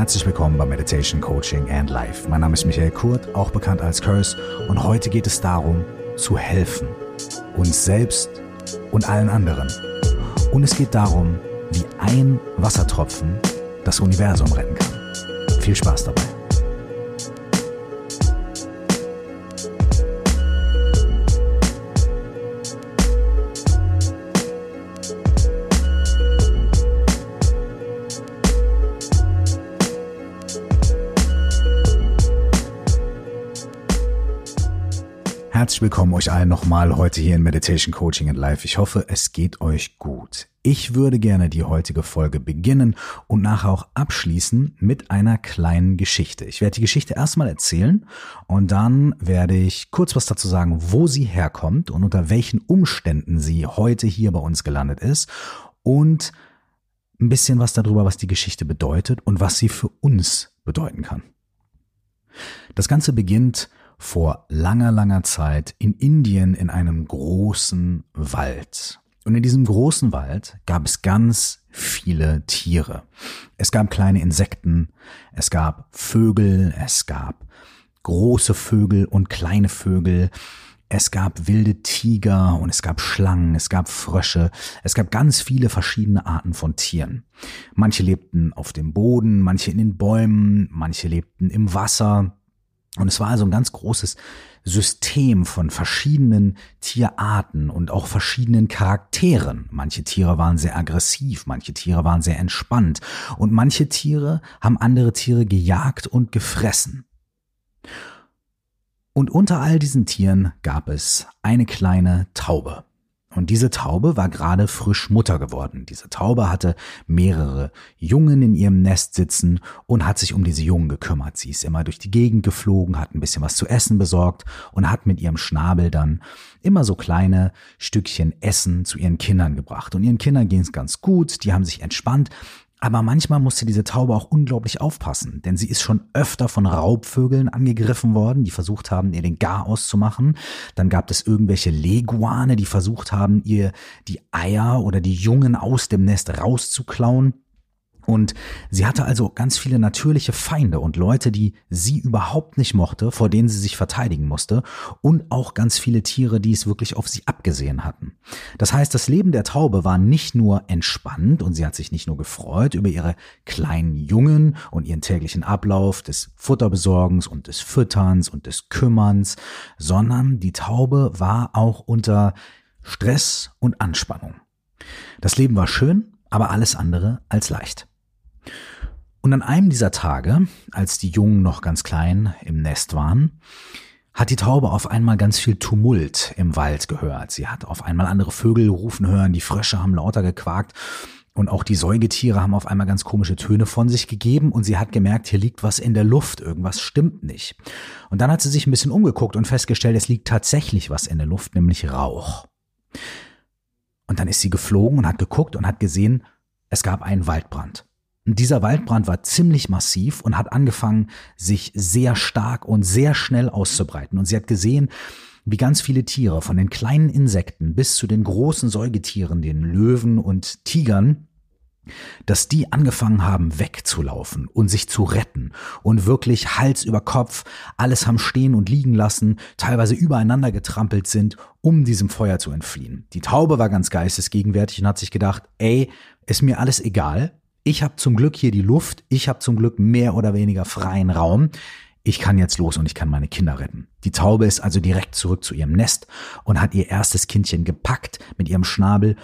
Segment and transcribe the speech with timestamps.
[0.00, 2.26] Herzlich willkommen bei Meditation Coaching and Life.
[2.26, 4.34] Mein Name ist Michael Kurt, auch bekannt als Curse,
[4.66, 5.84] und heute geht es darum,
[6.16, 6.88] zu helfen.
[7.58, 8.30] Uns selbst
[8.92, 9.70] und allen anderen.
[10.52, 11.38] Und es geht darum,
[11.72, 13.38] wie ein Wassertropfen
[13.84, 15.60] das Universum retten kann.
[15.60, 16.39] Viel Spaß dabei.
[35.70, 38.64] Herzlich willkommen euch allen nochmal heute hier in Meditation Coaching and Life.
[38.64, 40.48] Ich hoffe, es geht euch gut.
[40.64, 42.96] Ich würde gerne die heutige Folge beginnen
[43.28, 46.44] und nachher auch abschließen mit einer kleinen Geschichte.
[46.44, 48.04] Ich werde die Geschichte erstmal erzählen
[48.48, 53.38] und dann werde ich kurz was dazu sagen, wo sie herkommt und unter welchen Umständen
[53.38, 55.30] sie heute hier bei uns gelandet ist
[55.84, 56.32] und
[57.20, 61.22] ein bisschen was darüber, was die Geschichte bedeutet und was sie für uns bedeuten kann.
[62.74, 63.70] Das Ganze beginnt
[64.00, 68.98] vor langer, langer Zeit in Indien in einem großen Wald.
[69.26, 73.02] Und in diesem großen Wald gab es ganz viele Tiere.
[73.58, 74.88] Es gab kleine Insekten,
[75.34, 77.46] es gab Vögel, es gab
[78.02, 80.30] große Vögel und kleine Vögel,
[80.88, 84.50] es gab wilde Tiger und es gab Schlangen, es gab Frösche,
[84.82, 87.24] es gab ganz viele verschiedene Arten von Tieren.
[87.74, 92.39] Manche lebten auf dem Boden, manche in den Bäumen, manche lebten im Wasser,
[92.96, 94.16] und es war also ein ganz großes
[94.64, 99.68] System von verschiedenen Tierarten und auch verschiedenen Charakteren.
[99.70, 103.00] Manche Tiere waren sehr aggressiv, manche Tiere waren sehr entspannt
[103.38, 107.04] und manche Tiere haben andere Tiere gejagt und gefressen.
[109.12, 112.84] Und unter all diesen Tieren gab es eine kleine Taube.
[113.36, 115.86] Und diese Taube war gerade frisch Mutter geworden.
[115.86, 116.74] Diese Taube hatte
[117.06, 121.36] mehrere Jungen in ihrem Nest sitzen und hat sich um diese Jungen gekümmert.
[121.36, 124.90] Sie ist immer durch die Gegend geflogen, hat ein bisschen was zu essen besorgt und
[124.90, 126.22] hat mit ihrem Schnabel dann
[126.62, 129.94] immer so kleine Stückchen Essen zu ihren Kindern gebracht.
[129.94, 132.30] Und ihren Kindern ging es ganz gut, die haben sich entspannt,
[132.80, 137.50] aber manchmal musste diese Taube auch unglaublich aufpassen, denn sie ist schon öfter von Raubvögeln
[137.50, 140.38] angegriffen worden, die versucht haben, ihr den Gar auszumachen.
[140.74, 143.72] Dann gab es irgendwelche Leguane, die versucht haben, ihr
[144.08, 147.34] die Eier oder die Jungen aus dem Nest rauszuklauen.
[148.10, 148.34] Und
[148.70, 153.28] sie hatte also ganz viele natürliche Feinde und Leute, die sie überhaupt nicht mochte, vor
[153.28, 154.64] denen sie sich verteidigen musste
[155.00, 158.16] und auch ganz viele Tiere, die es wirklich auf sie abgesehen hatten.
[158.58, 162.08] Das heißt, das Leben der Taube war nicht nur entspannt und sie hat sich nicht
[162.08, 168.28] nur gefreut über ihre kleinen Jungen und ihren täglichen Ablauf des Futterbesorgens und des Fütterns
[168.28, 169.36] und des Kümmerns,
[169.78, 172.34] sondern die Taube war auch unter
[172.82, 174.34] Stress und Anspannung.
[175.20, 177.86] Das Leben war schön, aber alles andere als leicht.
[179.22, 183.40] Und an einem dieser Tage, als die Jungen noch ganz klein im Nest waren,
[184.14, 187.30] hat die Taube auf einmal ganz viel Tumult im Wald gehört.
[187.30, 190.72] Sie hat auf einmal andere Vögel rufen hören, die Frösche haben lauter gequakt
[191.34, 194.78] und auch die Säugetiere haben auf einmal ganz komische Töne von sich gegeben und sie
[194.78, 197.56] hat gemerkt, hier liegt was in der Luft, irgendwas stimmt nicht.
[198.10, 201.18] Und dann hat sie sich ein bisschen umgeguckt und festgestellt, es liegt tatsächlich was in
[201.18, 202.46] der Luft, nämlich Rauch.
[204.06, 206.24] Und dann ist sie geflogen und hat geguckt und hat gesehen,
[206.68, 207.86] es gab einen Waldbrand.
[208.26, 214.18] Dieser Waldbrand war ziemlich massiv und hat angefangen, sich sehr stark und sehr schnell auszubreiten.
[214.18, 214.90] Und sie hat gesehen,
[215.46, 220.18] wie ganz viele Tiere, von den kleinen Insekten bis zu den großen Säugetieren, den Löwen
[220.18, 221.28] und Tigern,
[222.26, 227.44] dass die angefangen haben wegzulaufen und sich zu retten und wirklich Hals über Kopf
[227.78, 233.06] alles haben stehen und liegen lassen, teilweise übereinander getrampelt sind, um diesem Feuer zu entfliehen.
[233.14, 235.90] Die Taube war ganz geistesgegenwärtig und hat sich gedacht, ey,
[236.26, 237.39] ist mir alles egal,
[237.70, 241.08] ich habe zum Glück hier die Luft, ich habe zum Glück mehr oder weniger freien
[241.08, 241.50] Raum.
[242.02, 243.86] Ich kann jetzt los und ich kann meine Kinder retten.
[244.02, 246.08] Die Taube ist also direkt zurück zu ihrem Nest
[246.42, 249.14] und hat ihr erstes Kindchen gepackt mit ihrem Schnabel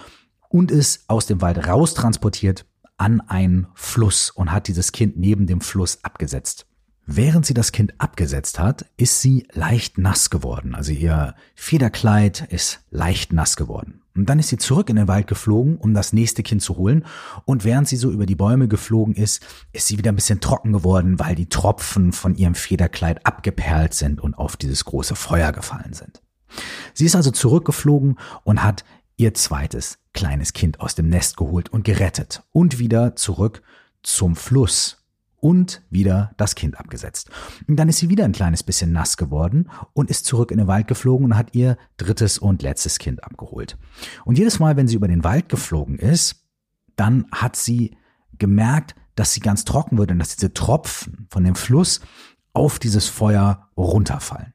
[0.47, 2.65] und ist aus dem Wald raustransportiert
[2.95, 6.67] an einen Fluss und hat dieses Kind neben dem Fluss abgesetzt.
[7.05, 10.73] Während sie das Kind abgesetzt hat, ist sie leicht nass geworden.
[10.73, 14.03] Also ihr Federkleid ist leicht nass geworden.
[14.17, 17.05] Und dann ist sie zurück in den Wald geflogen, um das nächste Kind zu holen.
[17.45, 20.73] Und während sie so über die Bäume geflogen ist, ist sie wieder ein bisschen trocken
[20.73, 25.93] geworden, weil die Tropfen von ihrem Federkleid abgeperlt sind und auf dieses große Feuer gefallen
[25.93, 26.21] sind.
[26.93, 28.83] Sie ist also zurückgeflogen und hat
[29.17, 33.61] ihr zweites kleines Kind aus dem Nest geholt und gerettet und wieder zurück
[34.03, 34.96] zum Fluss,
[35.39, 37.29] und wieder das Kind abgesetzt.
[37.67, 40.67] Und dann ist sie wieder ein kleines bisschen nass geworden und ist zurück in den
[40.67, 43.77] Wald geflogen und hat ihr drittes und letztes Kind abgeholt.
[44.25, 46.43] Und jedes Mal, wenn sie über den Wald geflogen ist,
[46.95, 47.95] dann hat sie
[48.37, 52.01] gemerkt, dass sie ganz trocken wird und dass diese Tropfen von dem Fluss
[52.53, 54.53] auf dieses Feuer runterfallen.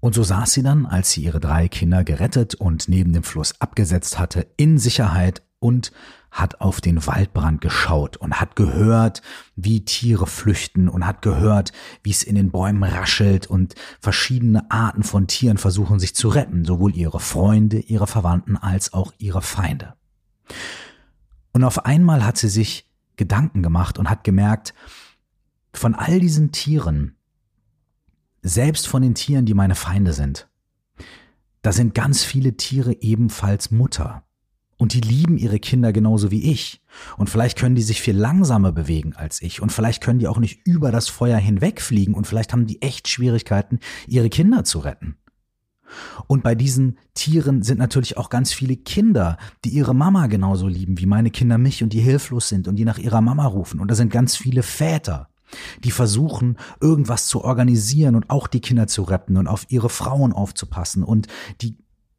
[0.00, 3.60] Und so saß sie dann, als sie ihre drei Kinder gerettet und neben dem Fluss
[3.60, 5.90] abgesetzt hatte, in Sicherheit und
[6.36, 9.22] hat auf den Waldbrand geschaut und hat gehört,
[9.56, 11.72] wie Tiere flüchten und hat gehört,
[12.02, 16.66] wie es in den Bäumen raschelt und verschiedene Arten von Tieren versuchen sich zu retten,
[16.66, 19.94] sowohl ihre Freunde, ihre Verwandten als auch ihre Feinde.
[21.52, 22.86] Und auf einmal hat sie sich
[23.16, 24.74] Gedanken gemacht und hat gemerkt,
[25.72, 27.16] von all diesen Tieren,
[28.42, 30.50] selbst von den Tieren, die meine Feinde sind,
[31.62, 34.25] da sind ganz viele Tiere ebenfalls Mutter.
[34.78, 36.82] Und die lieben ihre Kinder genauso wie ich.
[37.16, 39.62] Und vielleicht können die sich viel langsamer bewegen als ich.
[39.62, 42.14] Und vielleicht können die auch nicht über das Feuer hinwegfliegen.
[42.14, 45.16] Und vielleicht haben die echt Schwierigkeiten, ihre Kinder zu retten.
[46.26, 50.98] Und bei diesen Tieren sind natürlich auch ganz viele Kinder, die ihre Mama genauso lieben
[50.98, 53.80] wie meine Kinder mich und die hilflos sind und die nach ihrer Mama rufen.
[53.80, 55.28] Und da sind ganz viele Väter,
[55.84, 60.32] die versuchen, irgendwas zu organisieren und auch die Kinder zu retten und auf ihre Frauen
[60.32, 61.28] aufzupassen und
[61.60, 61.76] die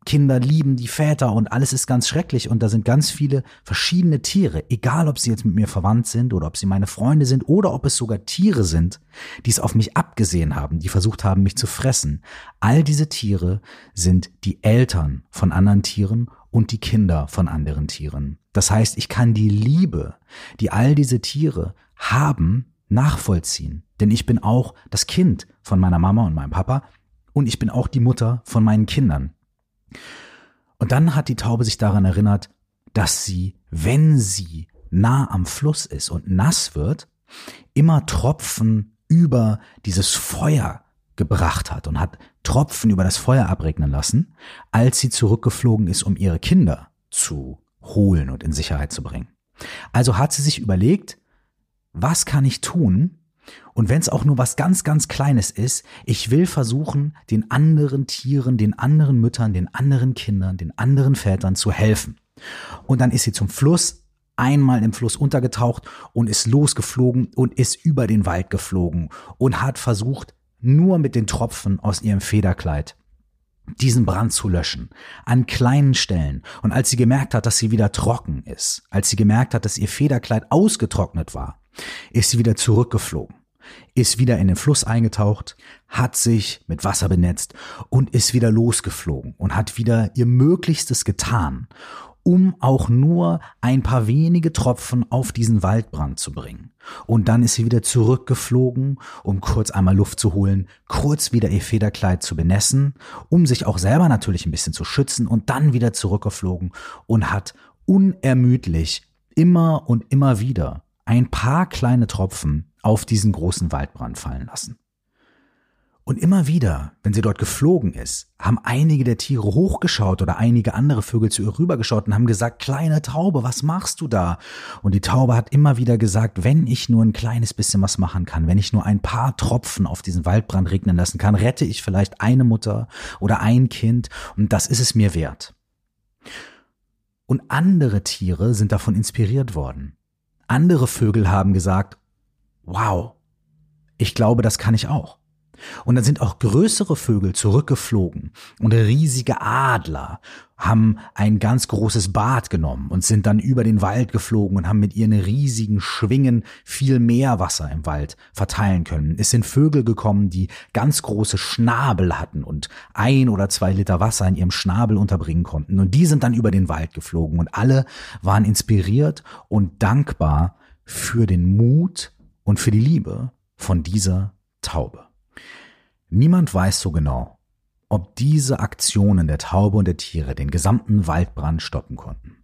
[0.08, 4.22] Kinder lieben die Väter und alles ist ganz schrecklich und da sind ganz viele verschiedene
[4.22, 7.44] Tiere, egal ob sie jetzt mit mir verwandt sind oder ob sie meine Freunde sind
[7.50, 9.02] oder ob es sogar Tiere sind,
[9.46, 12.24] die es auf mich abgesehen haben, die versucht haben, mich zu fressen.
[12.62, 13.60] All diese Tiere
[13.94, 18.40] sind die Eltern von anderen Tieren und die Kinder von anderen Tieren.
[18.54, 20.16] Das heißt, ich kann die Liebe,
[20.62, 23.84] die all diese Tiere haben, nachvollziehen.
[24.00, 26.84] Denn ich bin auch das Kind von meiner Mama und meinem Papa
[27.34, 29.34] und ich bin auch die Mutter von meinen Kindern.
[30.78, 32.50] Und dann hat die Taube sich daran erinnert,
[32.94, 37.08] dass sie, wenn sie nah am Fluss ist und nass wird,
[37.74, 40.84] immer Tropfen über dieses Feuer
[41.16, 44.34] gebracht hat und hat Tropfen über das Feuer abregnen lassen,
[44.72, 49.28] als sie zurückgeflogen ist, um ihre Kinder zu holen und in Sicherheit zu bringen.
[49.92, 51.18] Also hat sie sich überlegt,
[51.94, 53.18] was kann ich tun,
[53.74, 58.08] und wenn es auch nur was ganz, ganz Kleines ist, ich will versuchen, den anderen
[58.08, 62.18] Tieren, den anderen Müttern, den anderen Kindern, den anderen Vätern zu helfen.
[62.86, 64.04] Und dann ist sie zum Fluss,
[64.36, 65.84] einmal im Fluss untergetaucht
[66.14, 71.28] und ist losgeflogen und ist über den Wald geflogen und hat versucht, nur mit den
[71.28, 72.96] Tropfen aus ihrem Federkleid
[73.82, 74.90] diesen Brand zu löschen,
[75.26, 76.42] an kleinen Stellen.
[76.62, 79.78] Und als sie gemerkt hat, dass sie wieder trocken ist, als sie gemerkt hat, dass
[79.78, 81.62] ihr Federkleid ausgetrocknet war,
[82.12, 83.36] ist sie wieder zurückgeflogen,
[83.96, 87.54] ist wieder in den Fluss eingetaucht, hat sich mit Wasser benetzt
[87.90, 91.68] und ist wieder losgeflogen und hat wieder ihr Möglichstes getan,
[92.24, 96.72] um auch nur ein paar wenige Tropfen auf diesen Waldbrand zu bringen.
[97.06, 101.62] Und dann ist sie wieder zurückgeflogen, um kurz einmal Luft zu holen, kurz wieder ihr
[101.62, 102.96] Federkleid zu benessen,
[103.30, 106.72] um sich auch selber natürlich ein bisschen zu schützen und dann wieder zurückgeflogen
[107.06, 107.54] und hat
[107.86, 109.04] unermüdlich
[109.36, 114.80] immer und immer wieder ein paar kleine Tropfen auf diesen großen Waldbrand fallen lassen.
[116.06, 120.74] Und immer wieder, wenn sie dort geflogen ist, haben einige der Tiere hochgeschaut oder einige
[120.74, 124.40] andere Vögel zu ihr rübergeschaut und haben gesagt, kleine Taube, was machst du da?
[124.82, 128.26] Und die Taube hat immer wieder gesagt, wenn ich nur ein kleines bisschen was machen
[128.26, 131.84] kann, wenn ich nur ein paar Tropfen auf diesen Waldbrand regnen lassen kann, rette ich
[131.84, 132.88] vielleicht eine Mutter
[133.20, 134.08] oder ein Kind
[134.38, 135.56] und das ist es mir wert.
[137.26, 139.98] Und andere Tiere sind davon inspiriert worden.
[140.48, 141.98] Andere Vögel haben gesagt,
[142.68, 143.14] wow,
[143.98, 145.18] ich glaube, das kann ich auch.
[145.86, 150.20] Und dann sind auch größere Vögel zurückgeflogen und riesige Adler
[150.56, 154.80] haben ein ganz großes Bad genommen und sind dann über den Wald geflogen und haben
[154.80, 159.16] mit ihren riesigen Schwingen viel mehr Wasser im Wald verteilen können.
[159.20, 164.28] Es sind Vögel gekommen, die ganz große Schnabel hatten und ein oder zwei Liter Wasser
[164.28, 165.80] in ihrem Schnabel unterbringen konnten.
[165.80, 167.86] Und die sind dann über den Wald geflogen und alle
[168.22, 172.14] waren inspiriert und dankbar für den Mut
[172.48, 175.06] und für die Liebe von dieser Taube.
[176.10, 177.40] Niemand weiß so genau,
[177.90, 182.38] ob diese Aktionen der Taube und der Tiere den gesamten Waldbrand stoppen konnten.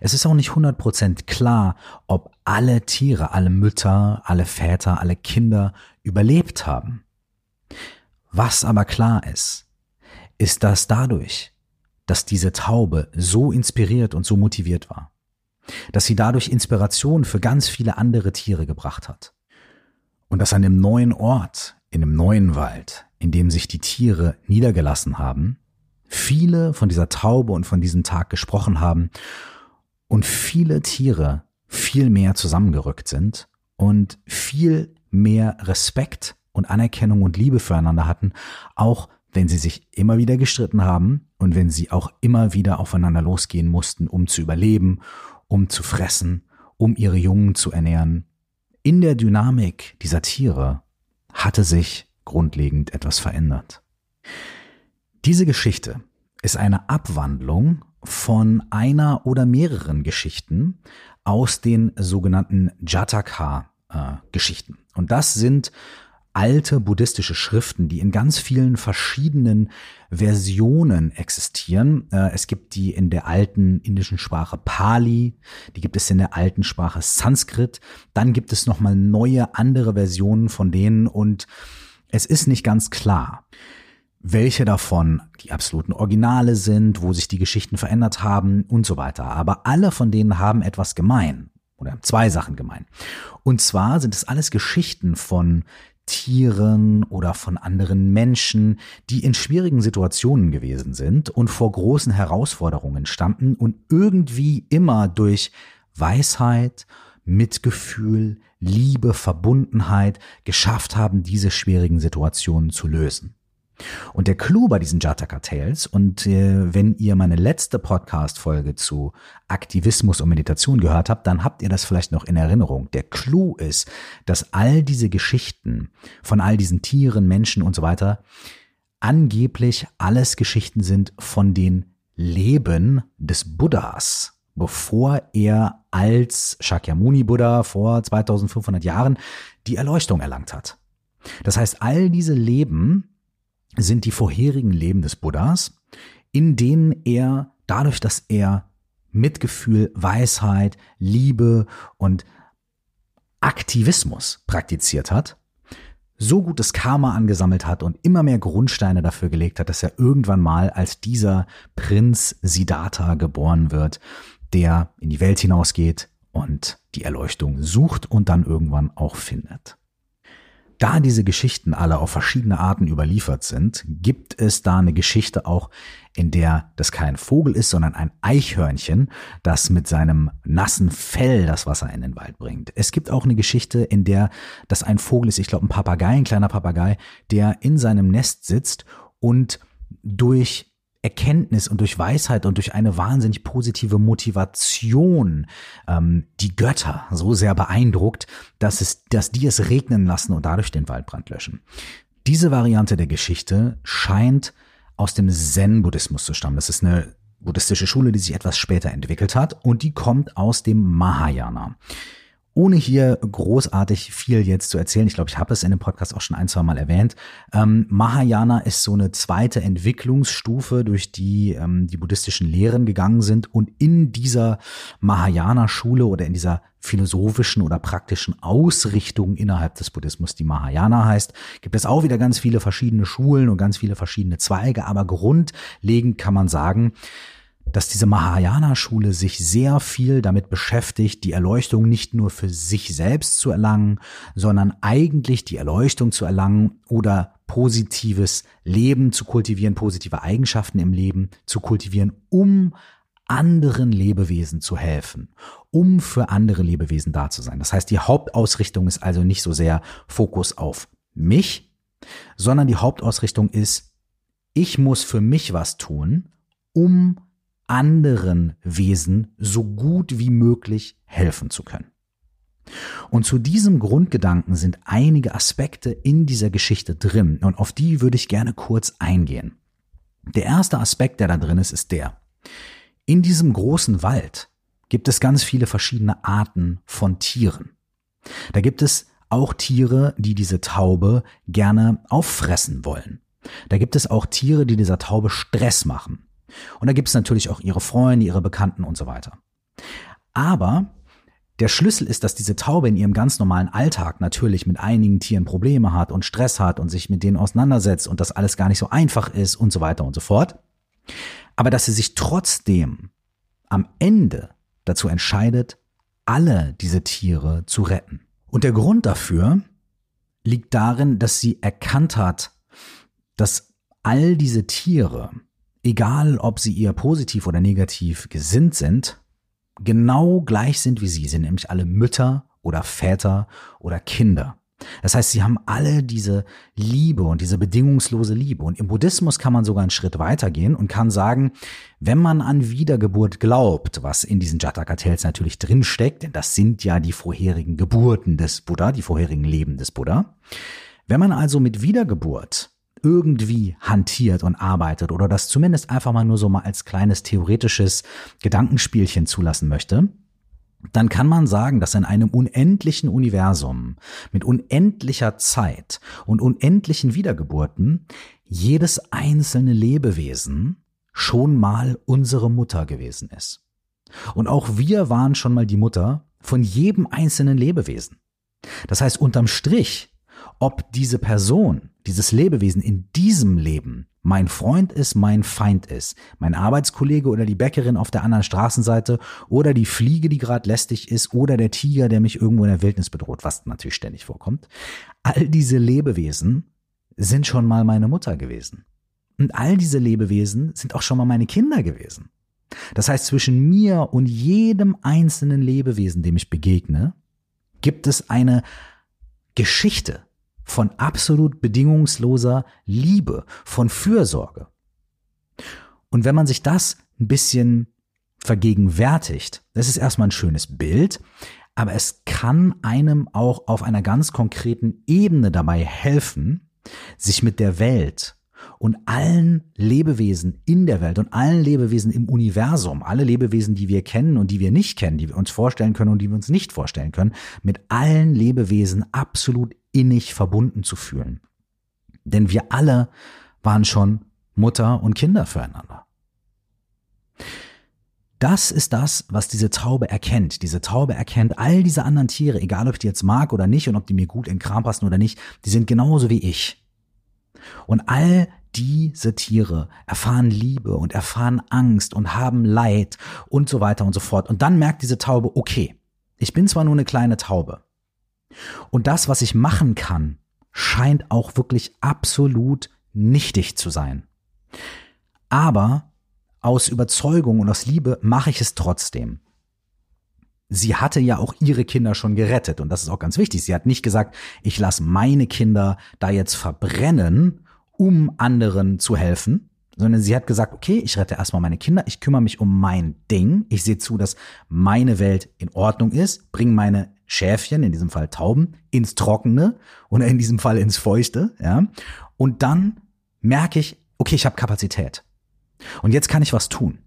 [0.00, 1.76] Es ist auch nicht 100% klar,
[2.08, 7.04] ob alle Tiere, alle Mütter, alle Väter, alle Kinder überlebt haben.
[8.32, 9.68] Was aber klar ist,
[10.36, 11.52] ist, dass dadurch,
[12.06, 15.11] dass diese Taube so inspiriert und so motiviert war,
[15.92, 19.34] dass sie dadurch Inspiration für ganz viele andere Tiere gebracht hat.
[20.28, 24.36] Und dass an dem neuen Ort, in einem neuen Wald, in dem sich die Tiere
[24.46, 25.58] niedergelassen haben,
[26.06, 29.10] viele von dieser Taube und von diesem Tag gesprochen haben
[30.08, 37.60] und viele Tiere viel mehr zusammengerückt sind und viel mehr Respekt und Anerkennung und Liebe
[37.60, 38.32] füreinander hatten,
[38.74, 43.22] auch wenn sie sich immer wieder gestritten haben und wenn sie auch immer wieder aufeinander
[43.22, 45.00] losgehen mussten, um zu überleben,
[45.52, 46.44] um zu fressen,
[46.78, 48.24] um ihre Jungen zu ernähren.
[48.82, 50.82] In der Dynamik dieser Tiere
[51.30, 53.82] hatte sich grundlegend etwas verändert.
[55.26, 56.00] Diese Geschichte
[56.40, 60.78] ist eine Abwandlung von einer oder mehreren Geschichten
[61.22, 64.78] aus den sogenannten Jataka-Geschichten.
[64.78, 65.70] Äh, Und das sind
[66.32, 69.70] alte buddhistische Schriften, die in ganz vielen verschiedenen
[70.10, 72.08] Versionen existieren.
[72.10, 75.36] Äh, es gibt die in der alten indischen Sprache Pali,
[75.76, 77.80] die gibt es in der alten Sprache Sanskrit,
[78.14, 81.46] dann gibt es nochmal neue andere Versionen von denen und
[82.08, 83.46] es ist nicht ganz klar,
[84.20, 89.24] welche davon die absoluten Originale sind, wo sich die Geschichten verändert haben und so weiter.
[89.24, 92.86] Aber alle von denen haben etwas gemein oder zwei Sachen gemein.
[93.42, 95.64] Und zwar sind es alles Geschichten von
[96.12, 98.78] Tieren oder von anderen Menschen,
[99.08, 105.52] die in schwierigen Situationen gewesen sind und vor großen Herausforderungen standen und irgendwie immer durch
[105.96, 106.86] Weisheit,
[107.24, 113.34] Mitgefühl, Liebe, Verbundenheit geschafft haben, diese schwierigen Situationen zu lösen.
[114.12, 119.12] Und der Clou bei diesen Jataka Tales, und äh, wenn ihr meine letzte Podcast-Folge zu
[119.48, 122.90] Aktivismus und Meditation gehört habt, dann habt ihr das vielleicht noch in Erinnerung.
[122.92, 123.90] Der Clou ist,
[124.26, 125.90] dass all diese Geschichten
[126.22, 128.22] von all diesen Tieren, Menschen und so weiter
[129.02, 138.02] angeblich alles Geschichten sind von den Leben des Buddhas, bevor er als Shakyamuni Buddha vor
[138.02, 139.18] 2500 Jahren
[139.66, 140.78] die Erleuchtung erlangt hat.
[141.42, 143.11] Das heißt, all diese Leben
[143.76, 145.76] sind die vorherigen Leben des Buddhas,
[146.30, 148.68] in denen er dadurch, dass er
[149.10, 152.24] Mitgefühl, Weisheit, Liebe und
[153.40, 155.36] Aktivismus praktiziert hat,
[156.16, 160.40] so gutes Karma angesammelt hat und immer mehr Grundsteine dafür gelegt hat, dass er irgendwann
[160.40, 163.98] mal als dieser Prinz Siddhartha geboren wird,
[164.52, 169.76] der in die Welt hinausgeht und die Erleuchtung sucht und dann irgendwann auch findet.
[170.82, 175.70] Da diese Geschichten alle auf verschiedene Arten überliefert sind, gibt es da eine Geschichte auch,
[176.16, 179.08] in der das kein Vogel ist, sondern ein Eichhörnchen,
[179.44, 182.72] das mit seinem nassen Fell das Wasser in den Wald bringt.
[182.74, 184.28] Es gibt auch eine Geschichte, in der
[184.66, 186.98] das ein Vogel ist, ich glaube ein Papagei, ein kleiner Papagei,
[187.30, 188.84] der in seinem Nest sitzt
[189.20, 189.60] und
[190.02, 190.71] durch
[191.02, 195.46] Erkenntnis und durch Weisheit und durch eine wahnsinnig positive Motivation
[195.88, 198.28] ähm, die Götter so sehr beeindruckt,
[198.60, 201.60] dass es, dass die es regnen lassen und dadurch den Waldbrand löschen.
[202.28, 204.54] Diese Variante der Geschichte scheint
[204.96, 206.56] aus dem Zen-Buddhismus zu stammen.
[206.56, 210.62] Das ist eine buddhistische Schule, die sich etwas später entwickelt hat und die kommt aus
[210.62, 211.76] dem Mahayana.
[212.54, 216.14] Ohne hier großartig viel jetzt zu erzählen, ich glaube, ich habe es in dem Podcast
[216.14, 217.16] auch schon ein, zwei Mal erwähnt,
[217.52, 223.52] ähm, Mahayana ist so eine zweite Entwicklungsstufe, durch die ähm, die buddhistischen Lehren gegangen sind.
[223.54, 224.58] Und in dieser
[225.00, 231.76] Mahayana-Schule oder in dieser philosophischen oder praktischen Ausrichtung innerhalb des Buddhismus, die Mahayana heißt, gibt
[231.76, 234.86] es auch wieder ganz viele verschiedene Schulen und ganz viele verschiedene Zweige.
[234.86, 236.92] Aber grundlegend kann man sagen,
[237.70, 243.38] dass diese Mahayana-Schule sich sehr viel damit beschäftigt, die Erleuchtung nicht nur für sich selbst
[243.38, 243.98] zu erlangen,
[244.34, 251.30] sondern eigentlich die Erleuchtung zu erlangen oder positives Leben zu kultivieren, positive Eigenschaften im Leben
[251.46, 252.74] zu kultivieren, um
[253.26, 255.28] anderen Lebewesen zu helfen,
[255.70, 257.58] um für andere Lebewesen da zu sein.
[257.58, 261.70] Das heißt, die Hauptausrichtung ist also nicht so sehr Fokus auf mich,
[262.36, 263.92] sondern die Hauptausrichtung ist,
[264.54, 266.28] ich muss für mich was tun,
[266.72, 267.16] um
[267.66, 271.92] anderen Wesen so gut wie möglich helfen zu können.
[273.10, 278.16] Und zu diesem Grundgedanken sind einige Aspekte in dieser Geschichte drin und auf die würde
[278.16, 279.56] ich gerne kurz eingehen.
[280.22, 282.16] Der erste Aspekt, der da drin ist, ist der.
[283.04, 284.48] In diesem großen Wald
[284.88, 287.70] gibt es ganz viele verschiedene Arten von Tieren.
[288.52, 293.20] Da gibt es auch Tiere, die diese Taube gerne auffressen wollen.
[293.68, 296.28] Da gibt es auch Tiere, die dieser Taube Stress machen.
[296.80, 299.38] Und da gibt es natürlich auch ihre Freunde, ihre Bekannten und so weiter.
[300.34, 300.86] Aber
[301.58, 305.44] der Schlüssel ist, dass diese Taube in ihrem ganz normalen Alltag natürlich mit einigen Tieren
[305.44, 308.78] Probleme hat und Stress hat und sich mit denen auseinandersetzt und das alles gar nicht
[308.78, 310.58] so einfach ist und so weiter und so fort.
[311.56, 313.10] Aber dass sie sich trotzdem
[313.68, 314.50] am Ende
[314.84, 315.78] dazu entscheidet,
[316.24, 318.20] alle diese Tiere zu retten.
[318.46, 319.60] Und der Grund dafür
[320.44, 322.52] liegt darin, dass sie erkannt hat,
[323.36, 325.30] dass all diese Tiere
[325.82, 329.20] egal ob sie ihr positiv oder negativ gesinnt sind,
[329.80, 333.48] genau gleich sind wie sie, sind nämlich alle Mütter oder Väter
[333.80, 334.56] oder Kinder.
[335.00, 338.64] Das heißt, sie haben alle diese Liebe und diese bedingungslose Liebe.
[338.64, 341.52] Und im Buddhismus kann man sogar einen Schritt weitergehen und kann sagen,
[342.00, 347.00] wenn man an Wiedergeburt glaubt, was in diesen Jataka-Tales natürlich drinsteckt, denn das sind ja
[347.00, 350.34] die vorherigen Geburten des Buddha, die vorherigen Leben des Buddha.
[351.06, 352.71] Wenn man also mit Wiedergeburt
[353.02, 358.02] irgendwie hantiert und arbeitet oder das zumindest einfach mal nur so mal als kleines theoretisches
[358.40, 360.08] Gedankenspielchen zulassen möchte,
[360.92, 363.96] dann kann man sagen, dass in einem unendlichen Universum
[364.32, 368.06] mit unendlicher Zeit und unendlichen Wiedergeburten
[368.44, 373.64] jedes einzelne Lebewesen schon mal unsere Mutter gewesen ist.
[374.34, 378.18] Und auch wir waren schon mal die Mutter von jedem einzelnen Lebewesen.
[378.88, 380.11] Das heißt, unterm Strich,
[380.62, 386.54] ob diese Person, dieses Lebewesen in diesem Leben mein Freund ist, mein Feind ist, mein
[386.54, 391.34] Arbeitskollege oder die Bäckerin auf der anderen Straßenseite oder die Fliege, die gerade lästig ist
[391.34, 394.68] oder der Tiger, der mich irgendwo in der Wildnis bedroht, was natürlich ständig vorkommt.
[395.24, 396.70] All diese Lebewesen
[397.16, 398.84] sind schon mal meine Mutter gewesen.
[399.40, 402.30] Und all diese Lebewesen sind auch schon mal meine Kinder gewesen.
[402.94, 407.14] Das heißt, zwischen mir und jedem einzelnen Lebewesen, dem ich begegne,
[407.80, 408.62] gibt es eine
[409.56, 410.22] Geschichte,
[410.64, 414.68] von absolut bedingungsloser Liebe, von Fürsorge.
[416.10, 417.88] Und wenn man sich das ein bisschen
[418.38, 421.20] vergegenwärtigt, das ist erstmal ein schönes Bild,
[421.74, 426.68] aber es kann einem auch auf einer ganz konkreten Ebene dabei helfen,
[427.16, 428.36] sich mit der Welt
[428.78, 434.02] und allen Lebewesen in der Welt und allen Lebewesen im Universum, alle Lebewesen, die wir
[434.02, 436.48] kennen und die wir nicht kennen, die wir uns vorstellen können und die wir uns
[436.48, 441.40] nicht vorstellen können, mit allen Lebewesen absolut innig verbunden zu fühlen.
[442.24, 443.08] Denn wir alle
[443.62, 446.06] waren schon Mutter und Kinder füreinander.
[448.38, 450.62] Das ist das, was diese Taube erkennt.
[450.62, 453.88] Diese Taube erkennt all diese anderen Tiere, egal ob ich die jetzt mag oder nicht
[453.88, 456.82] und ob die mir gut in Kram passen oder nicht, die sind genauso wie ich.
[457.86, 463.16] Und all diese Tiere erfahren Liebe und erfahren Angst und haben Leid
[463.48, 464.48] und so weiter und so fort.
[464.48, 465.94] Und dann merkt diese Taube, okay,
[466.36, 467.84] ich bin zwar nur eine kleine Taube,
[468.90, 470.38] und das, was ich machen kann,
[470.72, 474.26] scheint auch wirklich absolut nichtig zu sein.
[475.48, 476.12] Aber
[476.60, 479.40] aus Überzeugung und aus Liebe mache ich es trotzdem.
[480.68, 483.62] Sie hatte ja auch ihre Kinder schon gerettet und das ist auch ganz wichtig.
[483.62, 489.68] Sie hat nicht gesagt, ich lasse meine Kinder da jetzt verbrennen, um anderen zu helfen,
[489.96, 493.16] sondern sie hat gesagt, okay, ich rette erstmal meine Kinder, ich kümmere mich um mein
[493.30, 494.36] Ding, ich sehe zu, dass
[494.68, 499.78] meine Welt in Ordnung ist, bringe meine Schäfchen, in diesem Fall Tauben, ins Trockene
[500.10, 501.86] oder in diesem Fall ins Feuchte, ja.
[502.36, 503.00] Und dann
[503.40, 505.24] merke ich, okay, ich habe Kapazität.
[506.02, 506.98] Und jetzt kann ich was tun.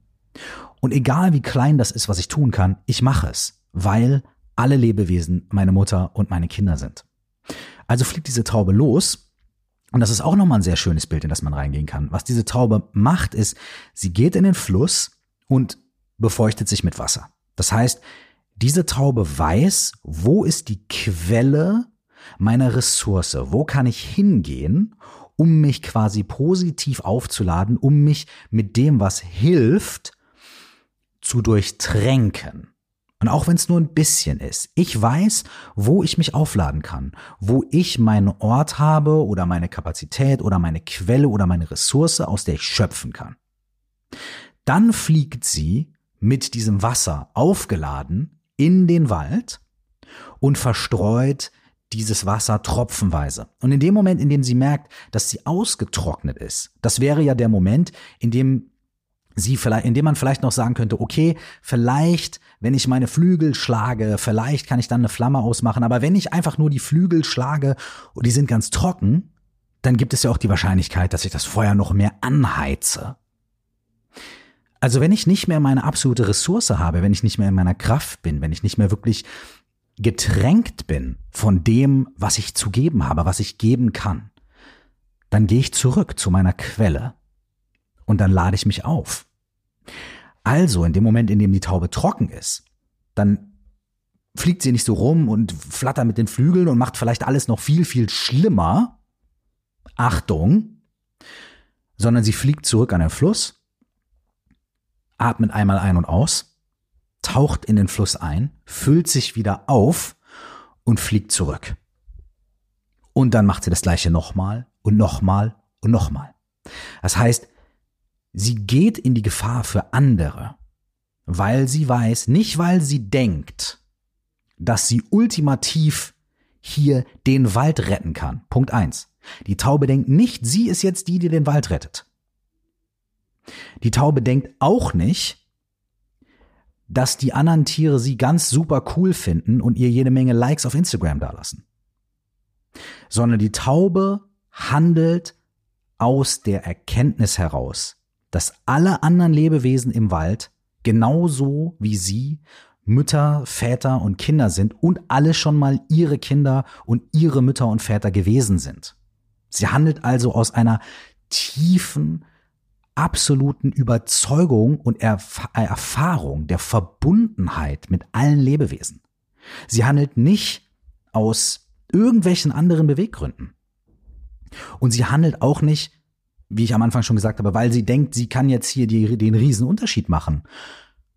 [0.82, 4.24] Und egal wie klein das ist, was ich tun kann, ich mache es, weil
[4.56, 7.06] alle Lebewesen meine Mutter und meine Kinder sind.
[7.86, 9.32] Also fliegt diese Taube los.
[9.92, 12.12] Und das ist auch nochmal ein sehr schönes Bild, in das man reingehen kann.
[12.12, 13.58] Was diese Taube macht, ist,
[13.94, 15.12] sie geht in den Fluss
[15.48, 15.78] und
[16.18, 17.30] befeuchtet sich mit Wasser.
[17.56, 18.02] Das heißt,
[18.56, 21.86] diese Taube weiß, wo ist die Quelle
[22.38, 24.96] meiner Ressource, wo kann ich hingehen,
[25.36, 30.14] um mich quasi positiv aufzuladen, um mich mit dem, was hilft,
[31.22, 32.70] zu durchtränken.
[33.20, 37.14] Und auch wenn es nur ein bisschen ist, ich weiß, wo ich mich aufladen kann,
[37.40, 42.44] wo ich meinen Ort habe oder meine Kapazität oder meine Quelle oder meine Ressource, aus
[42.44, 43.36] der ich schöpfen kann.
[44.64, 49.60] Dann fliegt sie mit diesem Wasser aufgeladen in den Wald
[50.40, 51.52] und verstreut
[51.94, 53.48] dieses Wasser tropfenweise.
[53.62, 57.36] Und in dem Moment, in dem sie merkt, dass sie ausgetrocknet ist, das wäre ja
[57.36, 58.72] der Moment, in dem
[59.36, 63.54] sie vielleicht, in dem man vielleicht noch sagen könnte, okay, vielleicht, wenn ich meine Flügel
[63.54, 67.24] schlage, vielleicht kann ich dann eine Flamme ausmachen, aber wenn ich einfach nur die Flügel
[67.24, 67.76] schlage
[68.14, 69.34] und die sind ganz trocken,
[69.82, 73.18] dann gibt es ja auch die Wahrscheinlichkeit, dass ich das Feuer noch mehr anheize.
[74.80, 77.74] Also wenn ich nicht mehr meine absolute Ressource habe, wenn ich nicht mehr in meiner
[77.74, 79.26] Kraft bin, wenn ich nicht mehr wirklich
[79.98, 84.30] getränkt bin von dem, was ich zu geben habe, was ich geben kann,
[85.30, 87.14] dann gehe ich zurück zu meiner Quelle
[88.06, 89.26] und dann lade ich mich auf.
[90.44, 92.66] Also in dem Moment, in dem die Taube trocken ist,
[93.16, 93.54] dann
[94.36, 97.60] fliegt sie nicht so rum und flattert mit den Flügeln und macht vielleicht alles noch
[97.60, 99.00] viel, viel schlimmer.
[99.96, 100.82] Achtung,
[101.98, 103.55] sondern sie fliegt zurück an den Fluss
[105.18, 106.58] atmet einmal ein und aus,
[107.22, 110.16] taucht in den Fluss ein, füllt sich wieder auf
[110.84, 111.76] und fliegt zurück.
[113.14, 116.36] Und dann macht sie das gleiche nochmal und nochmal und nochmal.
[117.02, 117.48] Das heißt,
[118.34, 120.56] sie geht in die Gefahr für andere,
[121.26, 123.82] weil sie weiß, nicht weil sie denkt,
[124.58, 126.14] dass sie ultimativ
[126.62, 128.46] hier den Wald retten kann.
[128.50, 129.10] Punkt eins.
[129.48, 132.06] Die Taube denkt nicht, sie ist jetzt die, die den Wald rettet.
[133.84, 135.46] Die Taube denkt auch nicht,
[136.88, 140.76] dass die anderen Tiere sie ganz super cool finden und ihr jede Menge Likes auf
[140.76, 141.66] Instagram dalassen.
[143.10, 145.36] Sondern die Taube handelt
[145.98, 147.98] aus der Erkenntnis heraus,
[148.32, 150.52] dass alle anderen Lebewesen im Wald
[150.84, 152.40] genauso wie sie
[152.84, 157.82] Mütter, Väter und Kinder sind und alle schon mal ihre Kinder und ihre Mütter und
[157.82, 158.96] Väter gewesen sind.
[159.50, 160.80] Sie handelt also aus einer
[161.30, 162.26] tiefen,
[162.96, 169.02] absoluten Überzeugung und Erf Erfahrung der Verbundenheit mit allen Lebewesen.
[169.68, 170.72] Sie handelt nicht
[171.12, 173.54] aus irgendwelchen anderen Beweggründen.
[174.80, 175.92] Und sie handelt auch nicht,
[176.50, 179.18] wie ich am Anfang schon gesagt habe, weil sie denkt, sie kann jetzt hier die,
[179.18, 180.44] den riesen Unterschied machen,